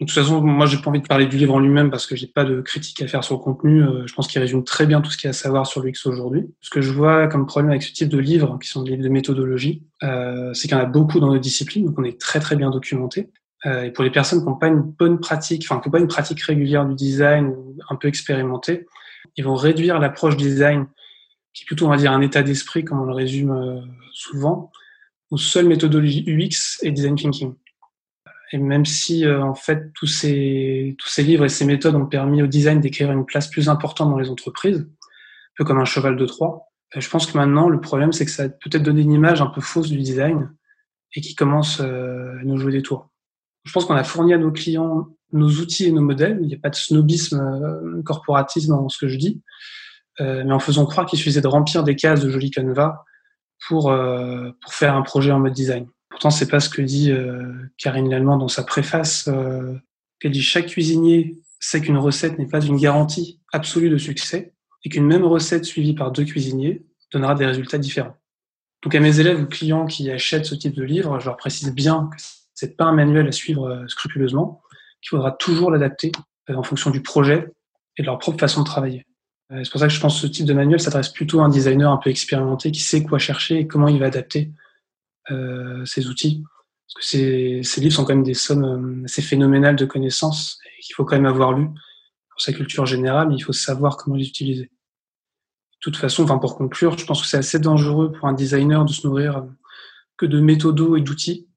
de 0.00 0.06
toute 0.06 0.10
façon, 0.10 0.40
moi, 0.42 0.66
j'ai 0.66 0.78
pas 0.78 0.90
envie 0.90 1.00
de 1.00 1.06
parler 1.06 1.26
du 1.26 1.36
livre 1.36 1.54
en 1.54 1.60
lui-même 1.60 1.90
parce 1.90 2.06
que 2.06 2.16
j'ai 2.16 2.26
pas 2.26 2.44
de 2.44 2.60
critique 2.60 3.00
à 3.02 3.06
faire 3.06 3.24
sur 3.24 3.36
le 3.36 3.40
contenu. 3.40 3.82
Euh, 3.82 4.06
je 4.06 4.14
pense 4.14 4.28
qu'il 4.28 4.40
résume 4.40 4.64
très 4.64 4.86
bien 4.86 5.00
tout 5.00 5.10
ce 5.10 5.16
qu'il 5.16 5.26
y 5.26 5.28
a 5.28 5.30
à 5.30 5.32
savoir 5.32 5.66
sur 5.66 5.82
l'UX 5.82 6.06
aujourd'hui. 6.06 6.46
Ce 6.60 6.70
que 6.70 6.80
je 6.80 6.92
vois 6.92 7.28
comme 7.28 7.46
problème 7.46 7.70
avec 7.70 7.82
ce 7.82 7.92
type 7.92 8.08
de 8.08 8.18
livres, 8.18 8.58
qui 8.60 8.68
sont 8.68 8.82
des 8.82 8.90
livres 8.90 9.04
de 9.04 9.08
méthodologie, 9.08 9.84
euh, 10.02 10.52
c'est 10.54 10.68
qu'il 10.68 10.76
y 10.76 10.80
en 10.80 10.82
a 10.82 10.86
beaucoup 10.86 11.20
dans 11.20 11.28
nos 11.28 11.38
disciplines, 11.38 11.86
donc 11.86 11.98
on 11.98 12.04
est 12.04 12.20
très 12.20 12.40
très 12.40 12.56
bien 12.56 12.70
documenté. 12.70 13.30
Euh, 13.66 13.84
et 13.84 13.90
pour 13.90 14.04
les 14.04 14.10
personnes 14.10 14.40
qui 14.40 14.46
n'ont 14.46 14.56
pas 14.56 14.68
une 14.68 14.82
bonne 14.82 15.18
pratique, 15.18 15.64
enfin 15.68 15.80
qui 15.80 15.88
n'ont 15.88 15.92
pas 15.92 15.98
une 15.98 16.08
pratique 16.08 16.40
régulière 16.42 16.86
du 16.86 16.94
design, 16.94 17.54
un 17.88 17.96
peu 17.96 18.08
expérimentée, 18.08 18.86
ils 19.36 19.44
vont 19.44 19.56
réduire 19.56 19.98
l'approche 19.98 20.36
design, 20.36 20.86
qui 21.54 21.64
est 21.64 21.66
plutôt, 21.66 21.86
on 21.86 21.90
va 21.90 21.96
dire, 21.96 22.12
un 22.12 22.20
état 22.20 22.42
d'esprit, 22.42 22.84
comme 22.84 23.00
on 23.00 23.04
le 23.04 23.14
résume 23.14 23.50
euh, 23.50 23.80
souvent, 24.12 24.70
aux 25.30 25.38
seules 25.38 25.66
méthodologies 25.66 26.24
UX 26.26 26.78
et 26.82 26.90
design 26.90 27.16
thinking. 27.16 27.54
Et 28.52 28.58
même 28.58 28.86
si 28.86 29.26
euh, 29.26 29.42
en 29.42 29.54
fait 29.54 29.92
tous 29.94 30.06
ces 30.06 30.96
tous 30.98 31.08
ces 31.08 31.22
livres 31.22 31.44
et 31.44 31.48
ces 31.48 31.64
méthodes 31.64 31.94
ont 31.94 32.06
permis 32.06 32.42
au 32.42 32.46
design 32.46 32.80
d'écrire 32.80 33.12
une 33.12 33.26
place 33.26 33.48
plus 33.48 33.68
importante 33.68 34.10
dans 34.10 34.18
les 34.18 34.30
entreprises, 34.30 34.80
un 34.80 35.54
peu 35.56 35.64
comme 35.64 35.78
un 35.78 35.84
cheval 35.84 36.16
de 36.16 36.26
Troie, 36.26 36.68
je 36.96 37.08
pense 37.10 37.26
que 37.26 37.36
maintenant, 37.36 37.68
le 37.68 37.80
problème, 37.80 38.12
c'est 38.12 38.24
que 38.24 38.30
ça 38.30 38.44
a 38.44 38.48
peut-être 38.48 38.82
donné 38.82 39.02
une 39.02 39.12
image 39.12 39.42
un 39.42 39.46
peu 39.46 39.60
fausse 39.60 39.90
du 39.90 39.98
design 39.98 40.50
et 41.14 41.20
qui 41.20 41.34
commence 41.34 41.80
à 41.80 41.86
nous 42.44 42.56
jouer 42.56 42.72
des 42.72 42.82
tours. 42.82 43.10
Je 43.64 43.72
pense 43.72 43.84
qu'on 43.84 43.94
a 43.94 44.04
fourni 44.04 44.32
à 44.32 44.38
nos 44.38 44.50
clients 44.50 45.08
nos 45.32 45.48
outils 45.48 45.84
et 45.84 45.92
nos 45.92 46.00
modèles. 46.00 46.38
Il 46.40 46.48
n'y 46.48 46.54
a 46.54 46.58
pas 46.58 46.70
de 46.70 46.74
snobisme 46.74 48.02
corporatisme 48.04 48.70
dans 48.70 48.88
ce 48.88 48.98
que 48.98 49.08
je 49.08 49.16
dis, 49.16 49.42
mais 50.20 50.50
en 50.50 50.58
faisant 50.58 50.86
croire 50.86 51.06
qu'il 51.06 51.18
suffisait 51.18 51.40
de 51.42 51.48
remplir 51.48 51.84
des 51.84 51.96
cases 51.96 52.20
de 52.20 52.30
jolis 52.30 52.50
canevas 52.50 53.04
pour, 53.66 53.92
pour 54.62 54.74
faire 54.74 54.94
un 54.94 55.02
projet 55.02 55.32
en 55.32 55.40
mode 55.40 55.52
design. 55.52 55.88
Pourtant, 56.18 56.30
c'est 56.30 56.48
pas 56.48 56.60
ce 56.60 56.68
que 56.68 56.82
dit 56.82 57.12
euh, 57.12 57.52
Karine 57.76 58.10
Lallemand 58.10 58.38
dans 58.38 58.48
sa 58.48 58.64
préface. 58.64 59.28
Euh, 59.28 59.74
qu'elle 60.18 60.32
dit 60.32 60.42
chaque 60.42 60.66
cuisinier 60.66 61.36
sait 61.60 61.80
qu'une 61.80 61.96
recette 61.96 62.38
n'est 62.40 62.48
pas 62.48 62.60
une 62.60 62.76
garantie 62.76 63.40
absolue 63.52 63.88
de 63.88 63.98
succès 63.98 64.52
et 64.84 64.88
qu'une 64.88 65.06
même 65.06 65.24
recette 65.24 65.64
suivie 65.64 65.94
par 65.94 66.10
deux 66.10 66.24
cuisiniers 66.24 66.84
donnera 67.12 67.36
des 67.36 67.46
résultats 67.46 67.78
différents. 67.78 68.16
Donc 68.82 68.96
à 68.96 69.00
mes 69.00 69.20
élèves 69.20 69.40
ou 69.40 69.46
clients 69.46 69.86
qui 69.86 70.10
achètent 70.10 70.46
ce 70.46 70.56
type 70.56 70.74
de 70.74 70.82
livre, 70.82 71.20
je 71.20 71.26
leur 71.26 71.36
précise 71.36 71.72
bien 71.72 72.10
que 72.12 72.20
c'est 72.52 72.76
pas 72.76 72.86
un 72.86 72.92
manuel 72.92 73.28
à 73.28 73.32
suivre 73.32 73.68
euh, 73.68 73.86
scrupuleusement, 73.86 74.60
qu'il 75.00 75.10
faudra 75.10 75.30
toujours 75.30 75.70
l'adapter 75.70 76.10
en 76.48 76.64
fonction 76.64 76.90
du 76.90 77.02
projet 77.02 77.48
et 77.96 78.02
de 78.02 78.06
leur 78.06 78.18
propre 78.18 78.40
façon 78.40 78.62
de 78.62 78.66
travailler. 78.66 79.06
C'est 79.50 79.70
pour 79.70 79.80
ça 79.80 79.86
que 79.86 79.92
je 79.94 80.00
pense 80.00 80.20
que 80.20 80.26
ce 80.26 80.32
type 80.32 80.44
de 80.44 80.52
manuel 80.52 80.78
s'adresse 80.78 81.08
plutôt 81.08 81.40
à 81.40 81.44
un 81.44 81.48
designer 81.48 81.90
un 81.90 81.96
peu 81.96 82.10
expérimenté 82.10 82.70
qui 82.70 82.80
sait 82.80 83.02
quoi 83.02 83.18
chercher 83.18 83.60
et 83.60 83.66
comment 83.66 83.88
il 83.88 83.98
va 83.98 84.06
adapter 84.06 84.52
euh, 85.30 85.84
ces 85.86 86.08
outils. 86.08 86.44
Parce 86.86 86.94
que 86.94 87.10
ces, 87.10 87.60
ces, 87.62 87.80
livres 87.80 87.94
sont 87.94 88.04
quand 88.04 88.14
même 88.14 88.22
des 88.22 88.34
sommes 88.34 88.64
euh, 88.64 89.04
assez 89.04 89.22
phénoménales 89.22 89.76
de 89.76 89.86
connaissances 89.86 90.58
et 90.64 90.82
qu'il 90.82 90.94
faut 90.94 91.04
quand 91.04 91.16
même 91.16 91.26
avoir 91.26 91.52
lu 91.52 91.68
pour 92.30 92.40
sa 92.40 92.52
culture 92.52 92.86
générale, 92.86 93.28
mais 93.28 93.36
il 93.36 93.42
faut 93.42 93.52
savoir 93.52 93.96
comment 93.96 94.16
les 94.16 94.26
utiliser. 94.26 94.64
De 94.64 95.80
toute 95.80 95.96
façon, 95.96 96.24
enfin 96.24 96.38
pour 96.38 96.56
conclure, 96.56 96.98
je 96.98 97.06
pense 97.06 97.22
que 97.22 97.28
c'est 97.28 97.36
assez 97.36 97.58
dangereux 97.58 98.12
pour 98.12 98.26
un 98.26 98.32
designer 98.32 98.84
de 98.84 98.92
se 98.92 99.06
nourrir 99.06 99.46
que 100.16 100.26
de 100.26 100.40
méthodos 100.40 100.96
et 100.96 101.00
d'outils, 101.00 101.48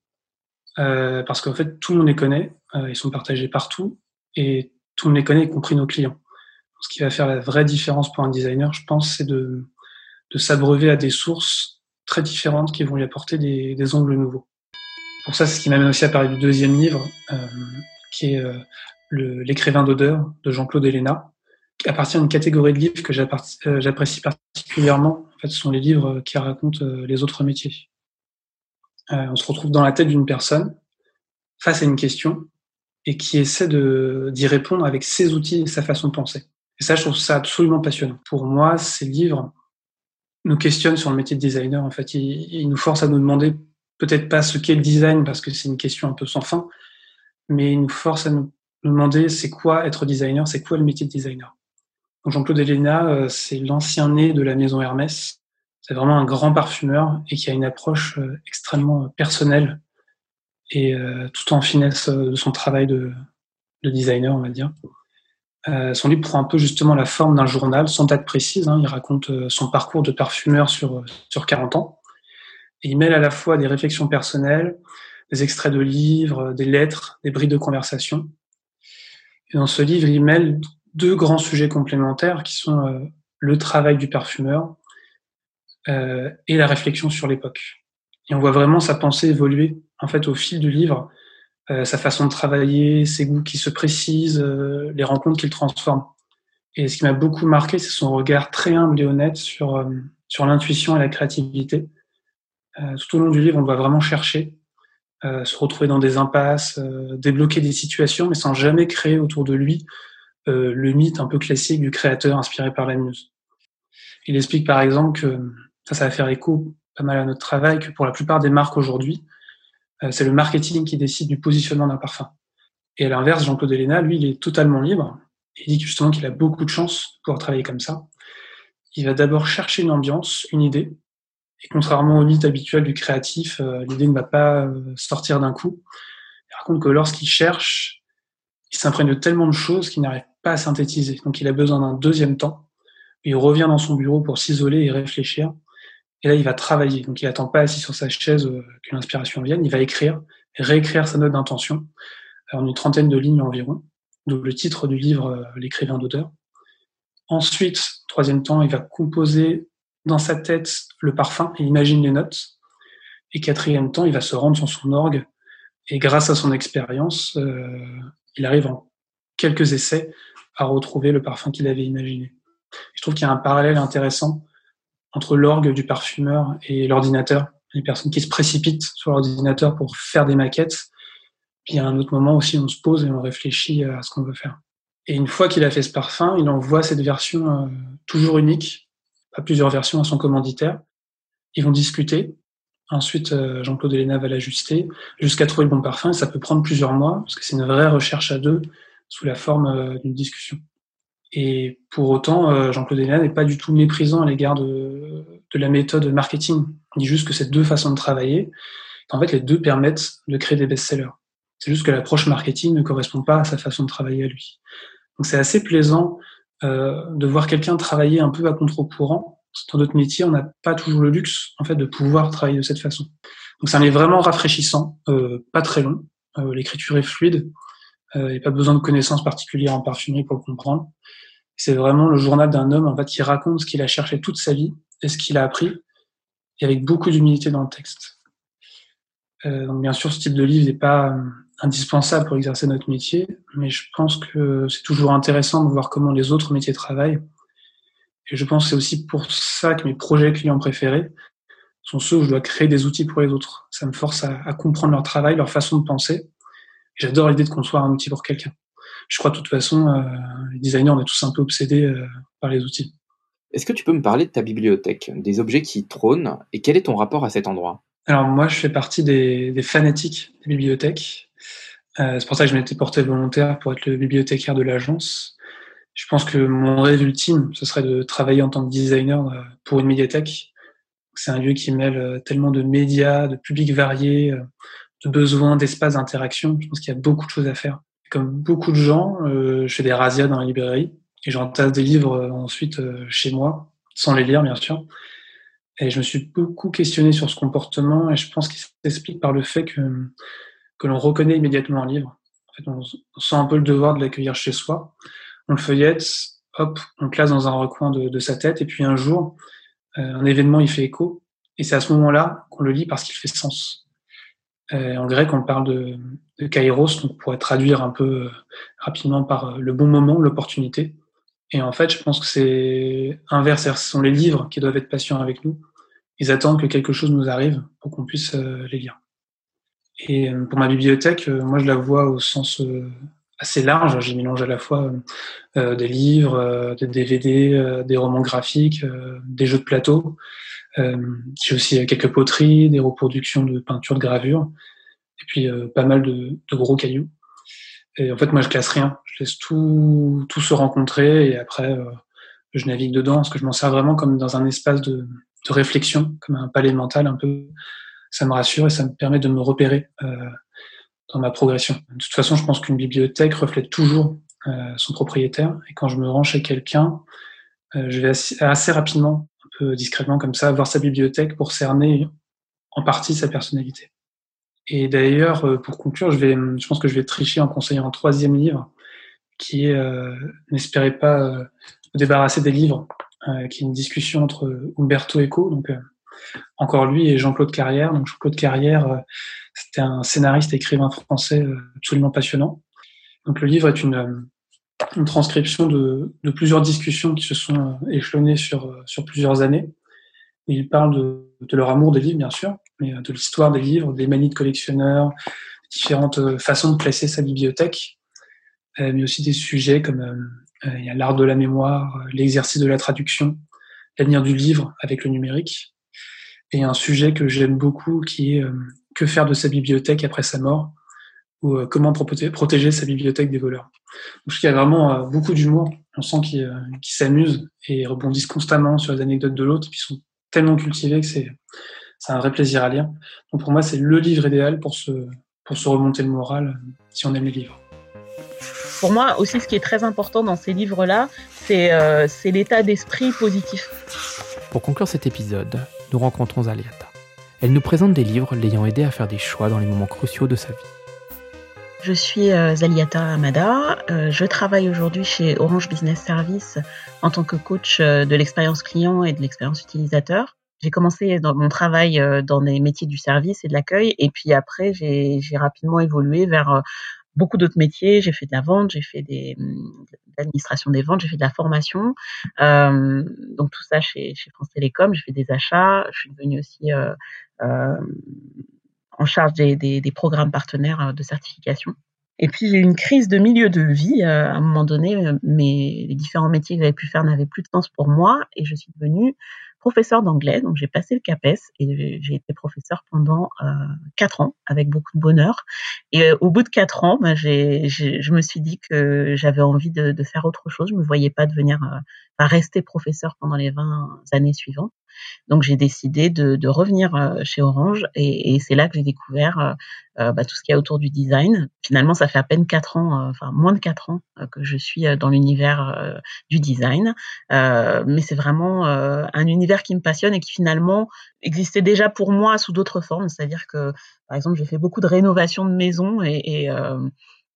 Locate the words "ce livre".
79.68-80.08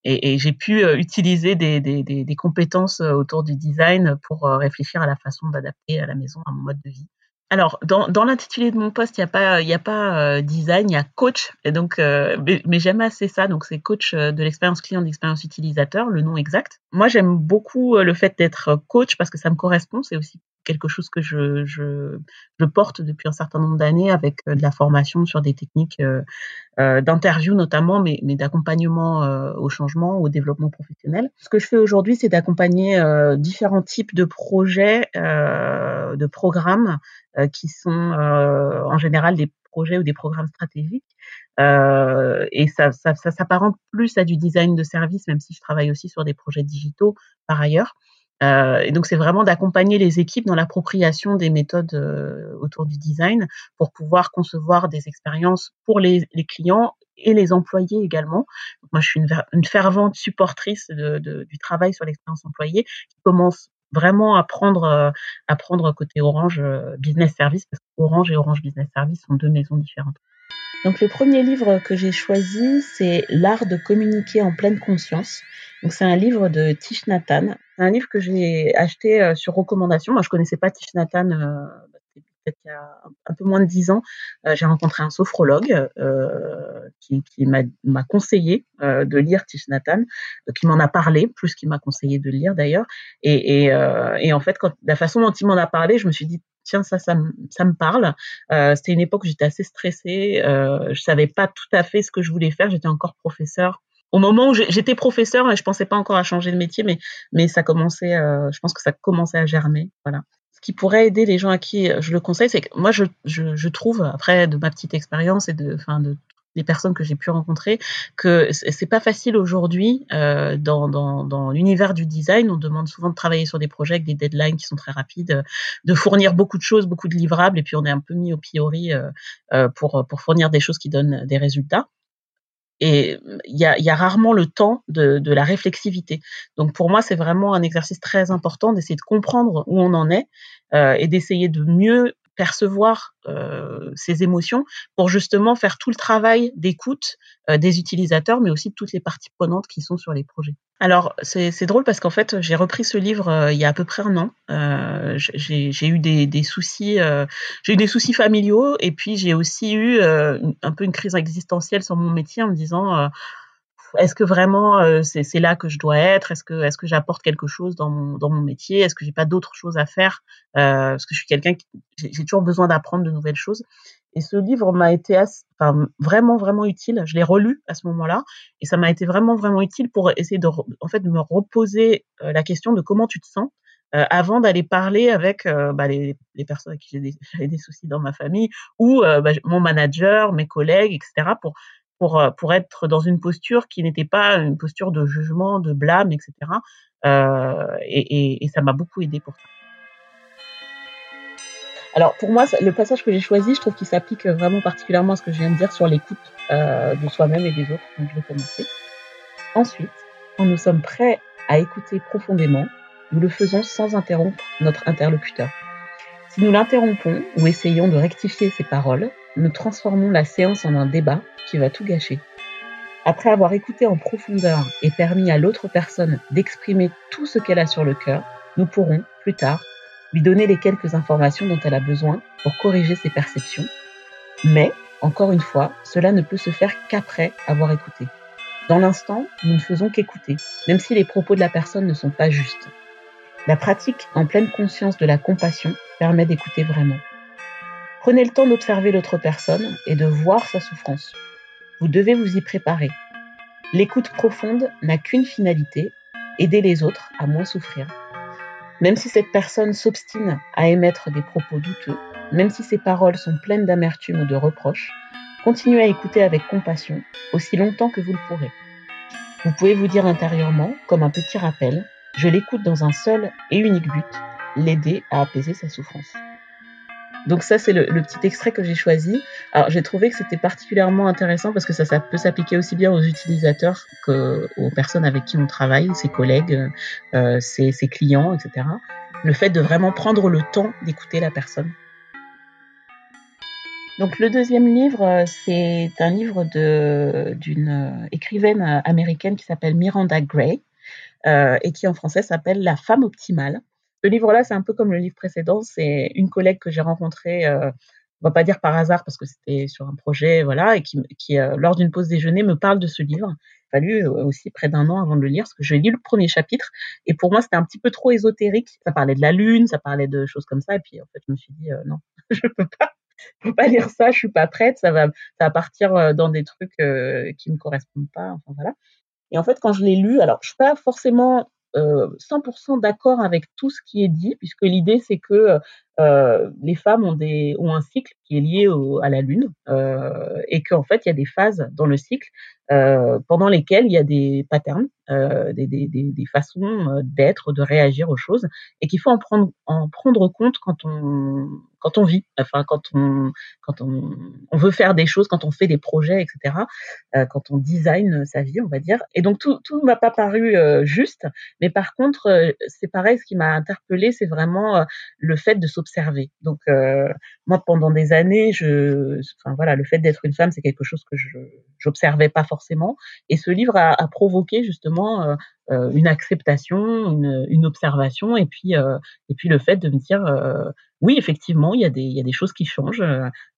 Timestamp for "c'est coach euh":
13.65-14.31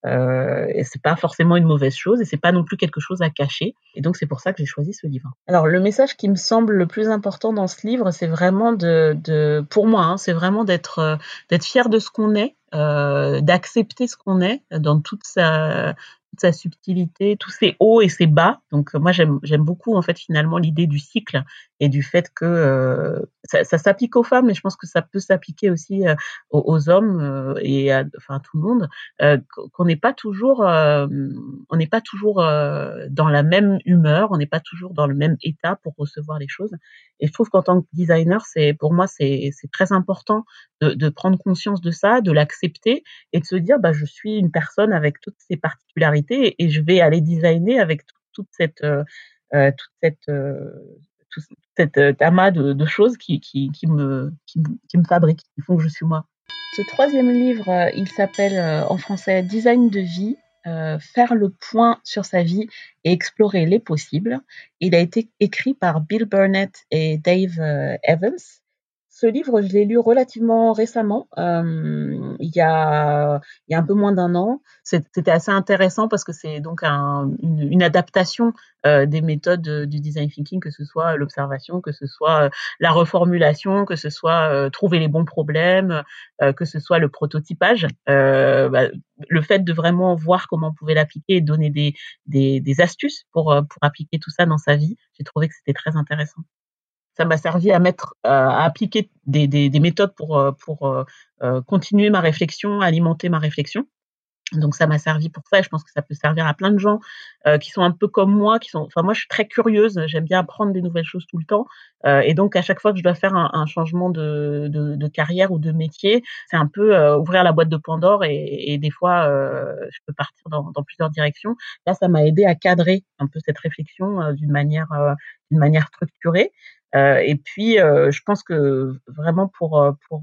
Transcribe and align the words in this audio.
Euh, 0.05 0.65
et 0.69 0.83
c'est 0.83 1.01
pas 1.01 1.15
forcément 1.15 1.55
une 1.55 1.63
mauvaise 1.63 1.95
chose, 1.95 2.19
et 2.21 2.25
c'est 2.25 2.37
pas 2.37 2.51
non 2.51 2.65
plus 2.65 2.75
quelque 2.75 2.99
chose 2.99 3.21
à 3.21 3.29
cacher. 3.29 3.73
Et 3.95 4.01
donc 4.01 4.17
c'est 4.17 4.25
pour 4.25 4.41
ça 4.41 4.51
que 4.51 4.59
j'ai 4.59 4.65
choisi 4.65 4.93
ce 4.93 5.07
livre. 5.07 5.31
Alors 5.47 5.65
le 5.65 5.79
message 5.79 6.17
qui 6.17 6.29
me 6.29 6.35
semble 6.35 6.73
le 6.73 6.87
plus 6.87 7.07
important 7.07 7.53
dans 7.53 7.67
ce 7.67 7.87
livre, 7.87 8.11
c'est 8.11 8.27
vraiment 8.27 8.73
de, 8.73 9.65
pour 9.69 9.87
moi, 9.87 10.03
hein, 10.03 10.17
c'est 10.17 10.33
vraiment 10.33 10.65
d'être 10.65 11.17
d'être 11.49 11.65
fier 11.65 11.89
de 11.89 11.99
ce 11.99 12.09
qu'on 12.09 12.35
est 12.35 12.55
euh, 12.75 13.39
d'accepter 13.39 14.07
ce 14.07 14.17
qu'on 14.17 14.41
est 14.41 14.61
dans 14.71 14.99
toute 14.99 15.23
sa 15.23 15.95
toute 16.29 16.41
sa 16.41 16.51
subtilité, 16.51 17.37
tous 17.37 17.51
ses 17.51 17.75
hauts 17.79 18.01
et 18.01 18.09
ses 18.09 18.27
bas. 18.27 18.59
Donc 18.71 18.93
moi 18.93 19.11
j'aime 19.11 19.39
beaucoup 19.63 19.95
en 19.95 20.01
fait 20.01 20.17
finalement 20.17 20.57
l'idée 20.57 20.87
du 20.87 20.99
cycle 20.99 21.43
et 21.79 21.89
du 21.89 22.03
fait 22.03 22.31
que 22.33 22.45
euh, 22.45 23.19
ça, 23.47 23.77
s'applique 23.77 24.15
aux 24.15 24.23
femmes, 24.23 24.47
mais 24.47 24.53
je 24.53 24.61
pense 24.61 24.75
que 24.75 24.87
ça 24.87 25.01
peut 25.01 25.19
s'appliquer 25.19 25.69
aussi 25.69 26.07
euh, 26.07 26.15
aux, 26.49 26.89
hommes 26.89 27.19
euh, 27.21 27.53
et 27.61 27.91
à, 27.91 28.03
enfin 28.17 28.39
tout 28.39 28.57
le 28.57 28.63
monde, 28.63 28.89
euh, 29.21 29.37
qu'on 29.73 29.85
n'est 29.85 29.95
pas 29.95 30.13
toujours 30.13 30.59
on 30.59 31.75
n'est 31.75 31.87
pas 31.87 32.01
toujours 32.01 32.37
dans 32.37 33.29
la 33.29 33.43
même 33.43 33.79
humeur, 33.85 34.29
on 34.31 34.37
n'est 34.37 34.47
pas 34.47 34.59
toujours 34.59 34.93
dans 34.93 35.07
le 35.07 35.15
même 35.15 35.37
état 35.43 35.77
pour 35.83 35.93
recevoir 35.97 36.39
les 36.39 36.47
choses. 36.47 36.71
Et 37.19 37.27
je 37.27 37.33
trouve 37.33 37.49
qu'en 37.49 37.63
tant 37.63 37.81
que 37.81 37.87
designer, 37.93 38.45
c'est 38.45 38.73
pour 38.73 38.93
moi 38.93 39.07
c'est 39.07 39.51
très 39.71 39.91
important 39.91 40.45
de, 40.81 41.09
prendre 41.09 41.37
conscience 41.39 41.81
de 41.81 41.91
ça, 41.91 42.21
de 42.21 42.31
l'accepter 42.31 43.03
et 43.33 43.39
de 43.39 43.45
se 43.45 43.55
dire 43.55 43.79
bah 43.79 43.93
je 43.93 44.05
suis 44.05 44.37
une 44.37 44.51
personne 44.51 44.93
avec 44.93 45.19
toutes 45.21 45.37
ces 45.37 45.57
particularités 45.57 46.16
et, 46.29 46.69
je 46.69 46.81
vais 46.81 47.01
aller 47.01 47.21
designer 47.21 47.79
avec 47.79 48.01
toute, 48.33 48.47
cette 48.51 48.83
euh, 48.83 49.03
toute 49.53 49.91
cette 50.01 50.29
euh, 50.29 50.69
tout 51.29 51.41
cet 51.75 51.97
euh, 51.97 52.13
amas 52.19 52.51
de, 52.51 52.85
choses 52.85 53.17
qui, 53.17 53.39
qui, 53.39 53.69
me, 53.87 54.33
qui, 54.45 54.61
qui, 54.89 54.97
me 54.97 55.03
fabriquent, 55.03 55.43
qui 55.55 55.61
font 55.61 55.77
que 55.77 55.83
je 55.83 55.89
suis 55.89 56.05
moi. 56.05 56.25
Ce 56.77 56.83
troisième 56.83 57.31
livre, 57.31 57.69
euh, 57.69 57.89
il 57.95 58.07
s'appelle 58.07 58.55
euh, 58.55 58.85
en 58.87 58.97
français 58.97 59.41
Design 59.41 59.89
de 59.89 59.99
vie, 59.99 60.37
euh, 60.67 60.99
faire 60.99 61.33
le 61.33 61.49
point 61.49 61.99
sur 62.03 62.23
sa 62.23 62.43
vie 62.43 62.67
et 63.03 63.11
explorer 63.11 63.65
les 63.65 63.79
possibles. 63.79 64.41
Il 64.79 64.93
a 64.93 64.99
été 64.99 65.27
écrit 65.39 65.73
par 65.73 66.01
Bill 66.01 66.25
Burnett 66.25 66.85
et 66.91 67.17
Dave 67.17 67.59
Evans. 68.03 68.37
Ce 69.19 69.25
livre, 69.25 69.63
je 69.63 69.73
l'ai 69.73 69.85
lu 69.85 69.97
relativement 69.97 70.73
récemment, 70.73 71.27
euh, 71.39 72.35
il, 72.39 72.51
y 72.55 72.61
a, 72.61 73.41
un 73.71 73.83
peu 73.83 73.95
moins 73.95 74.11
d'un 74.11 74.35
an. 74.35 74.61
C'était 74.83 75.31
assez 75.31 75.49
intéressant 75.49 76.07
parce 76.07 76.23
que 76.23 76.31
c'est 76.31 76.59
donc 76.59 76.83
un, 76.83 77.31
une, 77.41 77.81
adaptation 77.81 78.53
euh, 78.85 79.07
des 79.07 79.21
méthodes 79.21 79.87
du 79.89 79.99
design 80.01 80.29
thinking, 80.29 80.59
que 80.59 80.69
ce 80.69 80.85
soit 80.85 81.15
l'observation, 81.15 81.81
que 81.81 81.91
ce 81.91 82.05
soit 82.05 82.43
euh, 82.43 82.49
la 82.79 82.91
reformulation, 82.91 83.85
que 83.85 83.95
ce 83.95 84.11
soit 84.11 84.69
trouver 84.69 84.99
les 84.99 85.07
bons 85.07 85.25
problèmes, 85.25 86.03
que 86.55 86.65
ce 86.65 86.79
soit 86.79 86.99
le 86.99 87.09
prototypage. 87.09 87.87
Bah, 88.05 88.89
le 89.29 89.41
fait 89.41 89.63
de 89.63 89.73
vraiment 89.73 90.13
voir 90.13 90.47
comment 90.47 90.67
on 90.67 90.73
pouvait 90.73 90.93
l'appliquer 90.93 91.37
et 91.37 91.41
donner 91.41 91.71
des, 92.27 92.81
astuces 92.81 93.25
pour 93.31 93.51
appliquer 93.81 94.19
tout 94.19 94.29
ça 94.29 94.45
dans 94.45 94.59
sa 94.59 94.75
vie, 94.75 94.95
j'ai 95.17 95.23
trouvé 95.23 95.47
que 95.47 95.55
c'était 95.55 95.73
très 95.73 95.97
intéressant 95.97 96.43
ça 97.17 97.25
m'a 97.25 97.37
servi 97.37 97.71
à 97.71 97.79
mettre, 97.79 98.15
euh, 98.25 98.29
à 98.29 98.63
appliquer 98.63 99.09
des, 99.25 99.47
des, 99.47 99.69
des 99.69 99.79
méthodes 99.79 100.13
pour, 100.15 100.37
euh, 100.37 100.51
pour 100.51 100.87
euh, 100.87 101.61
continuer 101.63 102.09
ma 102.09 102.21
réflexion, 102.21 102.79
alimenter 102.79 103.27
ma 103.29 103.39
réflexion. 103.39 103.85
Donc 104.53 104.75
ça 104.75 104.87
m'a 104.87 104.97
servi 104.97 105.27
pour 105.27 105.43
ça 105.49 105.59
et 105.59 105.63
je 105.63 105.67
pense 105.67 105.83
que 105.83 105.91
ça 105.91 106.01
peut 106.01 106.13
servir 106.13 106.47
à 106.47 106.53
plein 106.53 106.71
de 106.71 106.77
gens 106.77 107.01
qui 107.59 107.69
sont 107.69 107.81
un 107.81 107.91
peu 107.91 108.07
comme 108.07 108.31
moi, 108.31 108.59
qui 108.59 108.69
sont. 108.69 108.79
Enfin 108.79 109.01
moi 109.01 109.13
je 109.13 109.19
suis 109.19 109.27
très 109.27 109.45
curieuse, 109.45 109.99
j'aime 110.07 110.23
bien 110.23 110.39
apprendre 110.39 110.71
des 110.71 110.81
nouvelles 110.81 111.03
choses 111.03 111.25
tout 111.27 111.37
le 111.37 111.43
temps 111.43 111.65
et 112.05 112.33
donc 112.33 112.55
à 112.55 112.61
chaque 112.61 112.79
fois 112.79 112.93
que 112.93 112.97
je 112.97 113.03
dois 113.03 113.13
faire 113.13 113.35
un, 113.35 113.65
changement 113.65 114.09
de, 114.09 114.69
de, 114.71 115.07
carrière 115.09 115.51
ou 115.51 115.59
de 115.59 115.73
métier, 115.73 116.23
c'est 116.49 116.55
un 116.55 116.67
peu 116.67 116.97
ouvrir 117.15 117.43
la 117.43 117.51
boîte 117.51 117.67
de 117.67 117.75
Pandore 117.75 118.23
et, 118.23 118.71
et 118.71 118.77
des 118.77 118.89
fois 118.89 119.27
je 119.27 119.97
peux 120.05 120.13
partir 120.13 120.47
dans, 120.49 120.71
dans, 120.71 120.83
plusieurs 120.83 121.09
directions. 121.09 121.57
Là 121.85 121.93
ça 121.93 122.07
m'a 122.07 122.25
aidé 122.25 122.45
à 122.45 122.55
cadrer 122.55 123.03
un 123.19 123.27
peu 123.27 123.41
cette 123.45 123.59
réflexion 123.59 124.31
d'une 124.31 124.51
manière 124.51 124.87
d'une 125.51 125.59
manière 125.59 125.87
structurée. 125.87 126.51
Euh, 126.95 127.17
et 127.25 127.35
puis, 127.35 127.79
euh, 127.79 128.11
je 128.11 128.21
pense 128.25 128.43
que 128.43 128.93
vraiment 129.07 129.47
pour 129.47 129.83
pour 130.09 130.21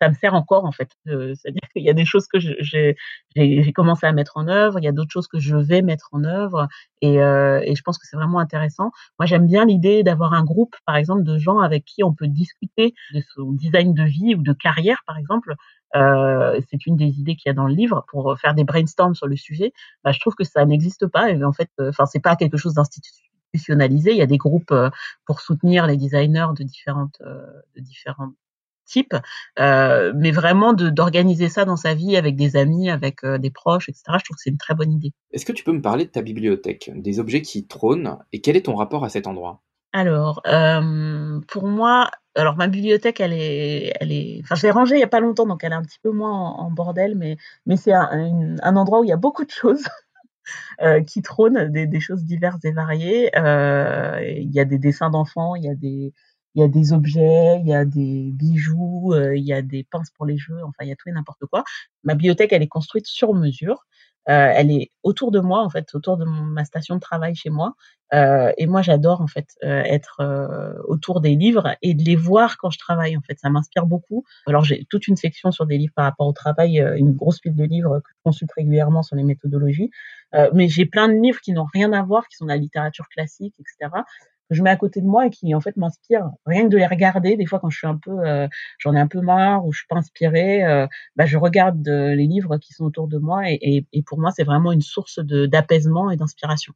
ça 0.00 0.08
me 0.08 0.14
sert 0.14 0.34
encore 0.34 0.64
en 0.64 0.72
fait. 0.72 0.90
C'est-à-dire 1.06 1.68
qu'il 1.72 1.82
y 1.82 1.90
a 1.90 1.94
des 1.94 2.04
choses 2.04 2.26
que 2.26 2.38
j'ai 2.38 2.96
j'ai 3.34 3.72
commencé 3.72 4.06
à 4.06 4.12
mettre 4.12 4.36
en 4.36 4.48
œuvre, 4.48 4.78
il 4.78 4.84
y 4.84 4.88
a 4.88 4.92
d'autres 4.92 5.10
choses 5.12 5.28
que 5.28 5.38
je 5.38 5.56
vais 5.56 5.82
mettre 5.82 6.08
en 6.12 6.24
œuvre, 6.24 6.68
et, 7.02 7.16
et 7.16 7.74
je 7.74 7.82
pense 7.82 7.98
que 7.98 8.06
c'est 8.06 8.16
vraiment 8.16 8.38
intéressant. 8.38 8.90
Moi, 9.18 9.26
j'aime 9.26 9.46
bien 9.46 9.64
l'idée 9.66 10.02
d'avoir 10.02 10.32
un 10.34 10.44
groupe, 10.44 10.76
par 10.86 10.96
exemple, 10.96 11.22
de 11.22 11.38
gens 11.38 11.58
avec 11.58 11.84
qui 11.84 12.02
on 12.04 12.12
peut 12.14 12.28
discuter 12.28 12.94
de 13.14 13.22
son 13.34 13.52
design 13.52 13.94
de 13.94 14.04
vie 14.04 14.34
ou 14.34 14.42
de 14.42 14.52
carrière, 14.52 15.02
par 15.06 15.18
exemple. 15.18 15.54
Euh, 15.94 16.60
c'est 16.70 16.86
une 16.86 16.96
des 16.96 17.18
idées 17.20 17.36
qu'il 17.36 17.48
y 17.48 17.50
a 17.50 17.54
dans 17.54 17.66
le 17.66 17.74
livre 17.74 18.04
pour 18.08 18.38
faire 18.38 18.54
des 18.54 18.64
brainstorms 18.64 19.14
sur 19.14 19.26
le 19.26 19.36
sujet. 19.36 19.72
Bah, 20.04 20.12
je 20.12 20.20
trouve 20.20 20.34
que 20.34 20.44
ça 20.44 20.64
n'existe 20.64 21.06
pas. 21.06 21.30
Et 21.30 21.42
en 21.44 21.52
fait, 21.52 21.70
enfin, 21.80 22.06
c'est 22.06 22.20
pas 22.20 22.36
quelque 22.36 22.56
chose 22.56 22.74
d'institutionnel 22.74 23.35
institutionnalisé. 23.56 24.12
Il 24.12 24.18
y 24.18 24.22
a 24.22 24.26
des 24.26 24.38
groupes 24.38 24.72
euh, 24.72 24.90
pour 25.26 25.40
soutenir 25.40 25.86
les 25.86 25.96
designers 25.96 26.48
de 26.56 26.64
différentes 26.64 27.20
euh, 27.22 27.44
de 27.74 27.80
différents 27.80 28.32
types, 28.86 29.16
euh, 29.58 30.12
mais 30.16 30.30
vraiment 30.30 30.72
d'organiser 30.72 31.48
ça 31.48 31.64
dans 31.64 31.76
sa 31.76 31.94
vie 31.94 32.16
avec 32.16 32.36
des 32.36 32.56
amis, 32.56 32.88
avec 32.88 33.24
euh, 33.24 33.36
des 33.36 33.50
proches, 33.50 33.88
etc. 33.88 34.04
Je 34.18 34.24
trouve 34.24 34.36
que 34.36 34.42
c'est 34.42 34.50
une 34.50 34.58
très 34.58 34.74
bonne 34.74 34.92
idée. 34.92 35.12
Est-ce 35.32 35.44
que 35.44 35.52
tu 35.52 35.64
peux 35.64 35.72
me 35.72 35.82
parler 35.82 36.06
de 36.06 36.10
ta 36.10 36.22
bibliothèque, 36.22 36.90
des 36.94 37.20
objets 37.20 37.42
qui 37.42 37.66
trônent, 37.66 38.16
et 38.32 38.40
quel 38.40 38.56
est 38.56 38.66
ton 38.66 38.76
rapport 38.76 39.04
à 39.04 39.10
cet 39.10 39.26
endroit? 39.26 39.60
Alors, 39.92 40.42
euh, 40.46 41.40
pour 41.48 41.66
moi, 41.66 42.10
alors 42.34 42.56
ma 42.56 42.68
bibliothèque, 42.68 43.20
elle 43.20 43.32
est, 43.32 43.94
elle 43.98 44.12
est, 44.12 44.40
enfin, 44.42 44.54
je 44.54 44.62
l'ai 44.62 44.70
rangée 44.70 44.96
il 44.96 45.00
y 45.00 45.04
a 45.04 45.08
pas 45.08 45.20
longtemps, 45.20 45.46
donc 45.46 45.64
elle 45.64 45.72
est 45.72 45.76
un 45.76 45.82
petit 45.82 45.98
peu 46.02 46.10
moins 46.10 46.32
en, 46.32 46.66
en 46.66 46.70
bordel, 46.70 47.14
mais 47.16 47.36
mais 47.64 47.76
c'est 47.76 47.92
un, 47.92 48.56
un, 48.62 48.76
endroit 48.76 49.00
où 49.00 49.04
il 49.04 49.08
y 49.08 49.12
a 49.12 49.16
beaucoup 49.16 49.44
de 49.44 49.50
choses. 49.50 49.84
euh, 50.82 51.02
qui 51.02 51.22
trônent 51.22 51.68
des, 51.70 51.86
des, 51.86 52.00
choses 52.00 52.24
diverses 52.24 52.64
et 52.64 52.72
variées. 52.72 53.30
Euh, 53.36 54.20
il 54.24 54.50
y 54.52 54.60
a 54.60 54.64
des 54.64 54.78
dessins 54.78 55.10
d'enfants, 55.10 55.54
il 55.54 55.64
y 55.64 55.70
a 55.70 55.74
des 55.74 56.12
il 56.56 56.60
y 56.60 56.62
a 56.62 56.68
des 56.68 56.94
objets, 56.94 57.60
il 57.60 57.68
y 57.68 57.74
a 57.74 57.84
des 57.84 58.30
bijoux, 58.32 59.12
euh, 59.12 59.36
il 59.36 59.44
y 59.44 59.52
a 59.52 59.60
des 59.60 59.84
pinces 59.84 60.10
pour 60.16 60.24
les 60.24 60.38
jeux, 60.38 60.56
enfin 60.64 60.84
il 60.84 60.88
y 60.88 60.92
a 60.92 60.96
tout 60.96 61.10
et 61.10 61.12
n'importe 61.12 61.44
quoi. 61.44 61.64
Ma 62.02 62.14
bibliothèque, 62.14 62.50
elle 62.54 62.62
est 62.62 62.66
construite 62.66 63.06
sur 63.06 63.34
mesure. 63.34 63.86
Euh, 64.28 64.52
elle 64.54 64.70
est 64.70 64.90
autour 65.02 65.30
de 65.30 65.40
moi 65.40 65.62
en 65.62 65.70
fait, 65.70 65.94
autour 65.94 66.16
de 66.16 66.24
ma 66.24 66.64
station 66.64 66.96
de 66.96 67.00
travail 67.00 67.34
chez 67.34 67.50
moi. 67.50 67.74
Euh, 68.14 68.52
et 68.56 68.66
moi, 68.66 68.82
j'adore 68.82 69.20
en 69.20 69.26
fait 69.26 69.48
euh, 69.64 69.82
être 69.84 70.20
euh, 70.20 70.74
autour 70.84 71.20
des 71.20 71.34
livres 71.34 71.76
et 71.82 71.94
de 71.94 72.02
les 72.02 72.16
voir 72.16 72.56
quand 72.58 72.70
je 72.70 72.78
travaille. 72.78 73.16
En 73.16 73.20
fait, 73.20 73.38
ça 73.38 73.50
m'inspire 73.50 73.86
beaucoup. 73.86 74.24
Alors 74.46 74.64
j'ai 74.64 74.84
toute 74.90 75.08
une 75.08 75.16
section 75.16 75.50
sur 75.50 75.66
des 75.66 75.78
livres 75.78 75.92
par 75.94 76.04
rapport 76.04 76.26
au 76.26 76.32
travail, 76.32 76.80
euh, 76.80 76.96
une 76.96 77.12
grosse 77.12 77.40
pile 77.40 77.56
de 77.56 77.64
livres 77.64 78.00
que 78.00 78.10
je 78.10 78.22
consulte 78.24 78.52
régulièrement 78.56 79.02
sur 79.02 79.16
les 79.16 79.24
méthodologies. 79.24 79.90
mais 80.52 80.68
j'ai 80.68 80.86
plein 80.86 81.08
de 81.08 81.14
livres 81.14 81.40
qui 81.40 81.52
n'ont 81.52 81.66
rien 81.72 81.92
à 81.92 82.02
voir, 82.02 82.28
qui 82.28 82.36
sont 82.36 82.44
de 82.44 82.50
la 82.50 82.56
littérature 82.56 83.08
classique, 83.08 83.54
etc. 83.58 84.02
que 84.48 84.54
je 84.54 84.62
mets 84.62 84.70
à 84.70 84.76
côté 84.76 85.00
de 85.00 85.06
moi 85.06 85.26
et 85.26 85.30
qui 85.30 85.54
en 85.54 85.60
fait 85.60 85.76
m'inspirent. 85.76 86.30
Rien 86.46 86.64
que 86.64 86.68
de 86.68 86.76
les 86.76 86.86
regarder, 86.86 87.36
des 87.36 87.46
fois 87.46 87.58
quand 87.60 87.70
je 87.70 87.78
suis 87.78 87.86
un 87.86 87.96
peu, 87.96 88.26
euh, 88.26 88.48
j'en 88.78 88.94
ai 88.94 89.00
un 89.00 89.08
peu 89.08 89.20
marre 89.20 89.66
ou 89.66 89.72
je 89.72 89.78
suis 89.78 89.86
pas 89.88 89.96
inspirée, 89.96 90.64
euh, 90.64 90.86
bah, 91.16 91.26
je 91.26 91.36
regarde 91.38 91.86
les 91.86 92.26
livres 92.26 92.58
qui 92.58 92.72
sont 92.72 92.84
autour 92.84 93.08
de 93.08 93.18
moi 93.18 93.50
et, 93.50 93.58
et, 93.60 93.86
et 93.92 94.02
pour 94.02 94.18
moi 94.18 94.30
c'est 94.30 94.44
vraiment 94.44 94.72
une 94.72 94.82
source 94.82 95.18
d'apaisement 95.20 96.10
et 96.10 96.16
d'inspiration. 96.16 96.72